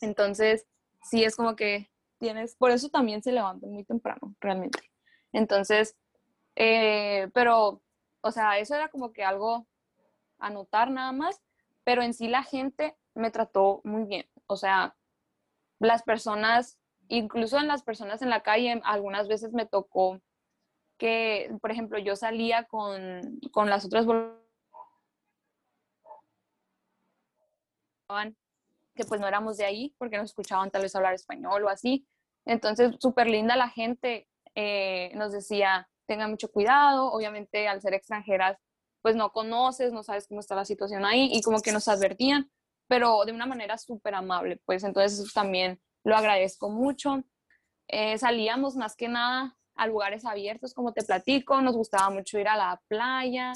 Entonces, 0.00 0.66
sí 1.02 1.24
es 1.24 1.34
como 1.34 1.56
que 1.56 1.90
tienes, 2.18 2.54
por 2.56 2.70
eso 2.70 2.90
también 2.90 3.22
se 3.22 3.32
levantan 3.32 3.72
muy 3.72 3.84
temprano, 3.84 4.34
realmente. 4.40 4.80
Entonces, 5.32 5.96
eh, 6.56 7.30
pero, 7.32 7.80
o 8.20 8.30
sea, 8.30 8.58
eso 8.58 8.74
era 8.74 8.88
como 8.88 9.12
que 9.12 9.24
algo 9.24 9.66
a 10.38 10.50
notar 10.50 10.90
nada 10.90 11.12
más, 11.12 11.40
pero 11.84 12.02
en 12.02 12.12
sí 12.12 12.28
la 12.28 12.42
gente 12.42 12.96
me 13.14 13.30
trató 13.30 13.80
muy 13.84 14.04
bien. 14.04 14.26
O 14.46 14.56
sea, 14.56 14.94
las 15.78 16.02
personas, 16.02 16.78
incluso 17.08 17.58
en 17.58 17.68
las 17.68 17.82
personas 17.82 18.22
en 18.22 18.30
la 18.30 18.42
calle, 18.42 18.80
algunas 18.84 19.28
veces 19.28 19.52
me 19.52 19.66
tocó 19.66 20.20
que, 20.98 21.50
por 21.60 21.70
ejemplo, 21.70 21.98
yo 21.98 22.16
salía 22.16 22.64
con, 22.64 23.40
con 23.52 23.70
las 23.70 23.84
otras 23.84 24.06
que 28.94 29.04
pues 29.04 29.20
no 29.20 29.28
éramos 29.28 29.56
de 29.56 29.64
ahí 29.64 29.94
porque 29.98 30.16
nos 30.16 30.30
escuchaban 30.30 30.70
tal 30.70 30.82
vez 30.82 30.94
hablar 30.96 31.14
español 31.14 31.64
o 31.64 31.68
así. 31.68 32.06
Entonces, 32.44 32.96
súper 33.00 33.28
linda 33.28 33.54
la 33.56 33.68
gente, 33.68 34.26
eh, 34.54 35.12
nos 35.14 35.32
decía, 35.32 35.88
tengan 36.06 36.30
mucho 36.30 36.50
cuidado, 36.50 37.12
obviamente 37.12 37.68
al 37.68 37.80
ser 37.80 37.94
extranjeras, 37.94 38.58
pues 39.02 39.14
no 39.14 39.30
conoces, 39.30 39.92
no 39.92 40.02
sabes 40.02 40.26
cómo 40.26 40.40
está 40.40 40.54
la 40.54 40.64
situación 40.64 41.04
ahí 41.04 41.28
y 41.32 41.42
como 41.42 41.60
que 41.60 41.72
nos 41.72 41.86
advertían, 41.86 42.50
pero 42.88 43.24
de 43.24 43.32
una 43.32 43.46
manera 43.46 43.78
súper 43.78 44.14
amable, 44.14 44.60
pues 44.64 44.82
entonces 44.82 45.32
también 45.32 45.80
lo 46.08 46.16
agradezco 46.16 46.70
mucho. 46.70 47.22
Eh, 47.88 48.18
salíamos 48.18 48.76
más 48.76 48.96
que 48.96 49.08
nada 49.08 49.56
a 49.74 49.86
lugares 49.86 50.24
abiertos, 50.24 50.74
como 50.74 50.92
te 50.92 51.04
platico, 51.04 51.60
nos 51.60 51.76
gustaba 51.76 52.10
mucho 52.10 52.38
ir 52.38 52.48
a 52.48 52.56
la 52.56 52.82
playa, 52.88 53.52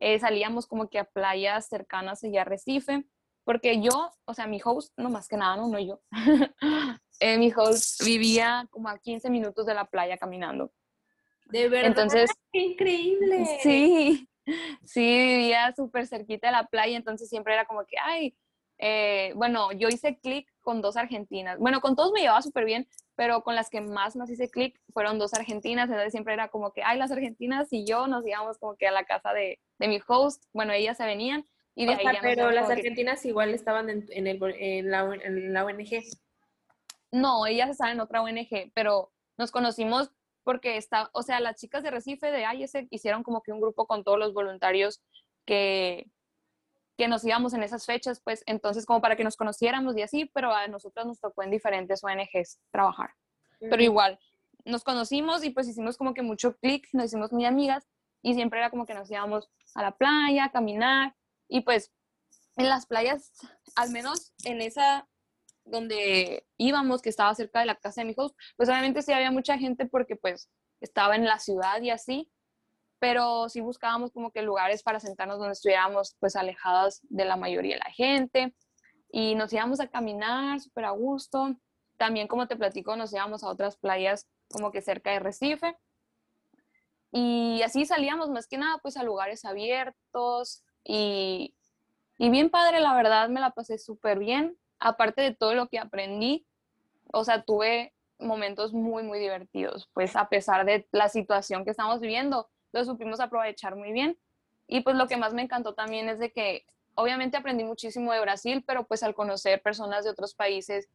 eh, 0.00 0.18
salíamos 0.18 0.66
como 0.66 0.88
que 0.88 0.98
a 0.98 1.04
playas 1.04 1.68
cercanas 1.68 2.24
allá 2.24 2.42
a 2.42 2.44
Recife, 2.44 3.04
porque 3.44 3.80
yo, 3.80 4.10
o 4.24 4.34
sea, 4.34 4.46
mi 4.46 4.60
host, 4.64 4.94
no 4.96 5.10
más 5.10 5.28
que 5.28 5.36
nada, 5.36 5.56
no, 5.56 5.68
no 5.68 5.78
yo, 5.78 6.00
eh, 7.20 7.36
mi 7.36 7.52
host 7.54 8.02
vivía 8.02 8.66
como 8.70 8.88
a 8.88 8.98
15 8.98 9.28
minutos 9.28 9.66
de 9.66 9.74
la 9.74 9.84
playa 9.84 10.16
caminando. 10.16 10.72
De 11.46 11.68
verdad, 11.68 11.88
entonces, 11.88 12.30
qué 12.52 12.60
increíble. 12.60 13.58
Sí, 13.62 14.28
sí, 14.84 15.00
vivía 15.00 15.74
súper 15.76 16.06
cerquita 16.06 16.46
de 16.46 16.52
la 16.52 16.66
playa, 16.66 16.96
entonces 16.96 17.28
siempre 17.28 17.52
era 17.52 17.66
como 17.66 17.84
que, 17.84 17.96
ay, 18.02 18.34
eh, 18.78 19.32
bueno, 19.34 19.72
yo 19.72 19.88
hice 19.88 20.18
clic 20.18 20.48
con 20.60 20.80
dos 20.80 20.96
argentinas. 20.96 21.58
Bueno, 21.58 21.80
con 21.80 21.96
todos 21.96 22.12
me 22.12 22.20
llevaba 22.20 22.42
súper 22.42 22.64
bien, 22.64 22.88
pero 23.16 23.42
con 23.42 23.54
las 23.54 23.70
que 23.70 23.80
más 23.80 24.14
más 24.16 24.30
hice 24.30 24.48
clic 24.48 24.80
fueron 24.92 25.18
dos 25.18 25.34
argentinas, 25.34 25.88
entonces 25.88 26.12
siempre 26.12 26.34
era 26.34 26.48
como 26.48 26.72
que, 26.72 26.82
ay, 26.82 26.98
las 26.98 27.10
argentinas 27.10 27.68
y 27.72 27.84
yo 27.84 28.06
nos 28.06 28.26
íbamos 28.26 28.58
como 28.58 28.76
que 28.76 28.86
a 28.86 28.92
la 28.92 29.04
casa 29.04 29.32
de, 29.32 29.58
de 29.78 29.88
mi 29.88 30.00
host, 30.06 30.44
bueno, 30.52 30.72
ellas 30.72 30.96
se 30.96 31.04
venían 31.04 31.44
y 31.74 31.86
de 31.86 31.94
ahí 31.94 32.04
ya 32.04 32.20
Pero 32.22 32.50
las 32.50 32.70
argentinas 32.70 33.24
igual 33.24 33.50
estaban 33.50 33.90
en, 33.90 34.06
en, 34.10 34.26
el, 34.26 34.40
en, 34.58 34.90
la, 34.90 35.00
en 35.22 35.52
la 35.52 35.64
ONG. 35.64 36.02
No, 37.10 37.46
ellas 37.46 37.70
estaban 37.70 37.94
en 37.94 38.00
otra 38.00 38.22
ONG, 38.22 38.72
pero 38.74 39.12
nos 39.36 39.50
conocimos 39.50 40.10
porque 40.44 40.76
está, 40.76 41.10
o 41.12 41.22
sea, 41.22 41.40
las 41.40 41.56
chicas 41.56 41.82
de 41.82 41.90
Recife 41.90 42.30
de 42.30 42.42
IESEC 42.42 42.88
hicieron 42.90 43.22
como 43.22 43.42
que 43.42 43.52
un 43.52 43.60
grupo 43.60 43.86
con 43.86 44.02
todos 44.02 44.18
los 44.18 44.32
voluntarios 44.32 45.02
que, 45.44 46.10
que 46.98 47.06
nos 47.06 47.24
íbamos 47.24 47.54
en 47.54 47.62
esas 47.62 47.86
fechas, 47.86 48.20
pues 48.20 48.42
entonces 48.46 48.84
como 48.84 49.00
para 49.00 49.14
que 49.14 49.22
nos 49.22 49.36
conociéramos 49.36 49.96
y 49.96 50.02
así, 50.02 50.28
pero 50.34 50.52
a 50.52 50.66
nosotros 50.66 51.06
nos 51.06 51.20
tocó 51.20 51.44
en 51.44 51.50
diferentes 51.52 52.02
ONGs 52.02 52.58
trabajar. 52.72 53.14
Pero 53.60 53.80
igual, 53.80 54.18
nos 54.64 54.82
conocimos 54.82 55.44
y 55.44 55.50
pues 55.50 55.68
hicimos 55.68 55.96
como 55.96 56.12
que 56.12 56.22
mucho 56.22 56.56
clic, 56.56 56.88
nos 56.92 57.06
hicimos 57.06 57.32
muy 57.32 57.44
amigas 57.44 57.86
y 58.20 58.34
siempre 58.34 58.58
era 58.58 58.70
como 58.70 58.84
que 58.84 58.94
nos 58.94 59.08
íbamos 59.10 59.48
a 59.76 59.82
la 59.82 59.96
playa, 59.96 60.46
a 60.46 60.50
caminar 60.50 61.14
y 61.48 61.60
pues 61.60 61.92
en 62.56 62.68
las 62.68 62.86
playas, 62.86 63.30
al 63.76 63.90
menos 63.90 64.34
en 64.44 64.60
esa 64.60 65.08
donde 65.64 66.46
íbamos, 66.56 67.00
que 67.00 67.10
estaba 67.10 67.32
cerca 67.36 67.60
de 67.60 67.66
la 67.66 67.76
casa 67.76 68.00
de 68.00 68.06
mi 68.06 68.14
host, 68.16 68.36
pues 68.56 68.68
obviamente 68.68 69.02
sí 69.02 69.12
había 69.12 69.30
mucha 69.30 69.56
gente 69.56 69.86
porque 69.86 70.16
pues 70.16 70.50
estaba 70.80 71.14
en 71.14 71.26
la 71.26 71.38
ciudad 71.38 71.80
y 71.80 71.90
así, 71.90 72.28
pero 72.98 73.48
sí 73.48 73.60
buscábamos 73.60 74.12
como 74.12 74.30
que 74.30 74.42
lugares 74.42 74.82
para 74.82 75.00
sentarnos 75.00 75.38
donde 75.38 75.52
estuviéramos 75.52 76.16
pues 76.18 76.36
alejadas 76.36 77.00
de 77.04 77.24
la 77.24 77.36
mayoría 77.36 77.76
de 77.76 77.80
la 77.80 77.90
gente 77.90 78.54
y 79.10 79.34
nos 79.34 79.52
íbamos 79.52 79.80
a 79.80 79.88
caminar 79.88 80.60
súper 80.60 80.84
a 80.84 80.90
gusto. 80.90 81.54
También 81.96 82.28
como 82.28 82.46
te 82.46 82.56
platico, 82.56 82.96
nos 82.96 83.12
íbamos 83.12 83.42
a 83.42 83.48
otras 83.48 83.76
playas 83.76 84.28
como 84.50 84.70
que 84.70 84.82
cerca 84.82 85.12
de 85.12 85.20
Recife. 85.20 85.76
Y 87.10 87.62
así 87.62 87.86
salíamos 87.86 88.28
más 88.28 88.46
que 88.46 88.58
nada 88.58 88.78
pues 88.78 88.96
a 88.96 89.02
lugares 89.02 89.44
abiertos 89.44 90.62
y, 90.84 91.54
y 92.18 92.28
bien 92.30 92.50
padre, 92.50 92.80
la 92.80 92.94
verdad 92.94 93.28
me 93.28 93.40
la 93.40 93.50
pasé 93.50 93.78
súper 93.78 94.18
bien. 94.18 94.58
Aparte 94.78 95.22
de 95.22 95.34
todo 95.34 95.54
lo 95.54 95.68
que 95.68 95.78
aprendí, 95.78 96.46
o 97.12 97.24
sea, 97.24 97.42
tuve 97.42 97.94
momentos 98.18 98.72
muy, 98.72 99.02
muy 99.02 99.18
divertidos, 99.18 99.88
pues 99.92 100.16
a 100.16 100.28
pesar 100.28 100.64
de 100.66 100.86
la 100.92 101.08
situación 101.08 101.64
que 101.64 101.70
estamos 101.70 102.00
viviendo, 102.00 102.48
lo 102.72 102.84
supimos 102.84 103.20
aprovechar 103.20 103.76
muy 103.76 103.92
bien. 103.92 104.18
Y 104.66 104.80
pues 104.80 104.96
lo 104.96 105.06
que 105.06 105.16
más 105.16 105.32
me 105.32 105.42
encantó 105.42 105.74
también 105.74 106.08
es 106.08 106.18
de 106.18 106.30
que 106.30 106.66
obviamente 106.94 107.36
aprendí 107.36 107.64
muchísimo 107.64 108.12
de 108.12 108.20
Brasil, 108.20 108.62
pero 108.66 108.86
pues 108.86 109.02
al 109.02 109.14
conocer 109.14 109.62
personas 109.62 110.04
de 110.04 110.10
otros 110.10 110.34
países, 110.34 110.88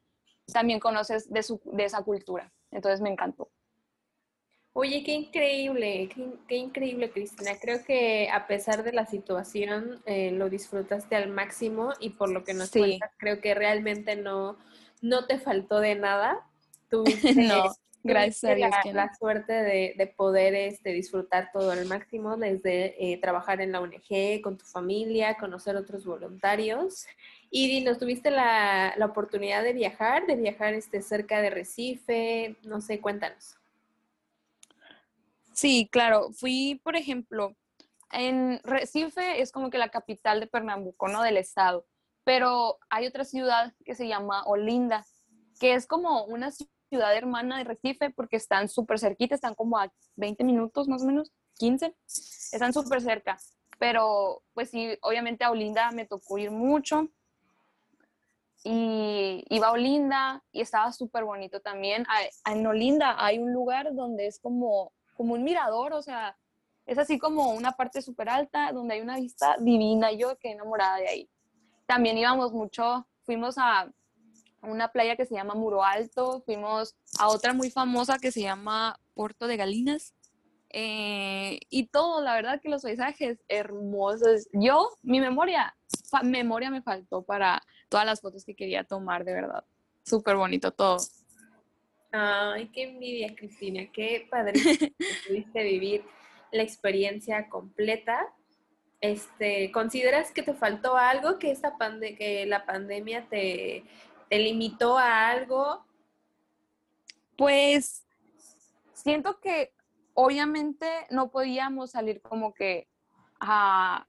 también 0.52 0.80
conoces 0.80 1.32
de, 1.32 1.42
su, 1.44 1.62
de 1.66 1.86
esa 1.86 2.04
cultura. 2.04 2.52
Entonces 2.72 3.02
me 3.02 3.10
encantó. 3.10 3.50
Oye, 4.76 5.04
qué 5.04 5.14
increíble, 5.14 6.10
qué, 6.48 6.56
increíble, 6.56 7.12
Cristina. 7.12 7.52
Creo 7.62 7.84
que 7.86 8.28
a 8.32 8.48
pesar 8.48 8.84
de 8.84 8.92
la 8.92 9.06
situación, 9.06 10.02
eh, 10.08 10.32
lo 10.32 10.50
disfrutaste 10.50 11.16
al 11.16 11.30
máximo 11.30 11.94
y 12.00 12.10
por 12.10 12.32
lo 12.32 12.44
que 12.44 12.56
nos 12.56 12.72
cuentas, 12.72 13.12
creo 13.18 13.40
que 13.40 13.54
realmente 13.54 14.16
no, 14.16 14.58
no 15.02 15.28
te 15.28 15.38
faltó 15.38 15.80
de 15.80 15.94
nada. 15.94 16.50
Tuviste, 16.90 17.36
no. 17.36 17.72
Gracias 18.04 18.44
a 18.44 18.56
Dios. 18.56 18.72
La, 18.86 18.92
la 18.94 19.16
suerte 19.16 19.54
de, 19.54 20.13
poder 20.18 20.54
este, 20.56 20.92
disfrutar 20.92 21.52
todo 21.54 21.72
al 21.72 21.86
máximo, 21.86 22.36
desde 22.36 23.13
eh, 23.13 23.18
trabajar 23.18 23.62
en 23.62 23.72
la 23.72 23.80
ONG, 23.80 24.42
con 24.44 24.58
tu 24.58 24.66
familia, 24.66 25.38
conocer 25.38 25.78
otros 25.78 26.06
voluntarios. 26.06 27.06
Y 27.50 27.82
nos 27.82 28.00
tuviste 28.00 28.30
la, 28.30 28.94
la, 28.98 29.06
oportunidad 29.06 29.63
de 29.63 29.74
viajar, 29.74 30.26
de 30.26 30.36
viajar 30.36 30.74
este, 30.74 31.02
cerca 31.02 31.42
de 31.42 31.50
Recife, 31.50 32.58
no 32.63 32.82
sé, 32.82 33.00
cuéntanos. 33.00 33.56
Sí, 35.54 35.88
claro. 35.89 36.32
Fui, 36.34 36.82
por 36.84 36.98
ejemplo, 36.98 37.56
en 38.12 38.60
Recife 38.63 39.42
es 39.42 39.52
como 39.52 39.70
que 39.70 39.78
la 39.78 39.89
capital 39.89 40.42
de 40.42 40.48
Pernambuco, 40.48 41.08
¿no? 41.08 41.24
Del 41.24 41.38
estado. 41.38 41.86
Pero 42.26 42.80
hay 42.89 43.08
otra 43.08 43.24
ciudad 43.24 43.74
que 43.86 43.96
se 43.96 44.08
llama 44.08 44.44
Olinda, 44.46 45.06
que 45.60 45.74
es 45.74 45.88
como 45.88 46.26
una 46.26 46.52
ciudad 46.52 46.73
ciudad 46.94 47.18
hermana 47.18 47.58
de 47.58 47.64
Recife 47.64 48.12
porque 48.12 48.36
están 48.36 48.70
súper 48.70 49.00
cerquita, 49.00 49.34
están 49.34 49.56
como 49.56 49.80
a 49.80 49.92
20 50.16 50.44
minutos 50.44 50.88
más 50.88 51.02
o 51.02 51.06
menos, 51.08 51.32
15, 51.58 51.96
están 52.06 52.72
súper 52.72 53.02
cerca. 53.02 53.40
Pero 53.80 54.44
pues 54.54 54.70
sí, 54.70 54.96
obviamente 55.02 55.44
a 55.44 55.50
Olinda 55.50 55.90
me 55.90 56.06
tocó 56.06 56.38
ir 56.38 56.52
mucho 56.52 57.10
y 58.64 59.44
iba 59.50 59.70
a 59.70 59.72
Olinda 59.72 60.44
y 60.52 60.62
estaba 60.62 60.92
súper 60.92 61.24
bonito 61.24 61.62
también. 61.62 62.06
En 62.46 62.68
Olinda 62.68 63.16
hay 63.18 63.40
un 63.40 63.52
lugar 63.52 63.96
donde 63.96 64.28
es 64.28 64.40
como, 64.40 64.94
como 65.18 65.34
un 65.34 65.44
mirador, 65.44 65.94
o 65.94 66.04
sea, 66.04 66.38
es 66.86 67.00
así 67.00 67.18
como 67.18 67.54
una 67.54 67.72
parte 67.72 68.04
súper 68.04 68.30
alta 68.30 68.72
donde 68.72 68.94
hay 68.94 69.02
una 69.02 69.16
vista 69.16 69.56
divina. 69.60 70.12
Yo 70.12 70.38
quedé 70.38 70.54
enamorada 70.54 70.98
de 70.98 71.08
ahí. 71.08 71.30
También 71.88 72.20
íbamos 72.20 72.54
mucho, 72.54 73.08
fuimos 73.24 73.58
a 73.58 73.92
una 74.63 74.91
playa 74.91 75.15
que 75.15 75.26
se 75.26 75.36
llama 75.36 75.56
Muro 75.56 75.84
Alto, 75.84 76.41
fuimos 76.45 76.95
a 77.19 77.28
otra 77.28 77.54
muy 77.54 77.69
famosa 77.69 78.17
que 78.17 78.32
se 78.32 78.41
llama 78.41 78.99
Puerto 79.13 79.47
de 79.47 79.58
Galinas. 79.58 80.13
Eh, 80.69 81.60
y 81.69 81.88
todo, 81.88 82.21
la 82.21 82.34
verdad 82.34 82.60
que 82.60 82.69
los 82.69 82.82
paisajes 82.82 83.39
hermosos. 83.47 84.47
Yo, 84.54 84.89
mi 85.04 85.19
memoria, 85.19 85.76
memoria 86.23 86.71
me 86.71 86.82
faltó 86.82 87.21
para 87.21 87.62
todas 87.89 88.06
las 88.06 88.21
fotos 88.21 88.43
que 88.43 88.56
quería 88.56 88.84
tomar, 88.84 89.23
de 89.23 89.34
verdad. 89.34 89.63
Súper 90.04 90.36
bonito 90.36 90.71
todo. 90.71 90.97
Ay, 92.12 92.69
qué 92.73 92.84
envidia, 92.84 93.36
Cristina. 93.36 93.88
Qué 93.91 94.28
padre 94.30 94.54
que 94.80 94.93
pudiste 95.28 95.63
vivir 95.63 96.04
la 96.52 96.63
experiencia 96.63 97.49
completa. 97.49 98.34
Este, 99.02 99.71
¿Consideras 99.71 100.32
que 100.32 100.43
te 100.43 100.54
faltó 100.54 100.95
algo, 100.95 101.38
que, 101.38 101.52
esta 101.52 101.78
pande 101.78 102.15
que 102.15 102.45
la 102.45 102.65
pandemia 102.65 103.28
te, 103.30 103.84
¿Te 104.34 104.39
limitó 104.39 104.98
a 104.98 105.30
algo? 105.30 105.86
Pues 107.38 108.04
siento 108.93 109.39
que 109.39 109.76
obviamente 110.15 110.88
no 111.12 111.30
podíamos 111.30 111.91
salir 111.91 112.19
como 112.19 112.52
que 112.52 112.88
a, 113.39 114.08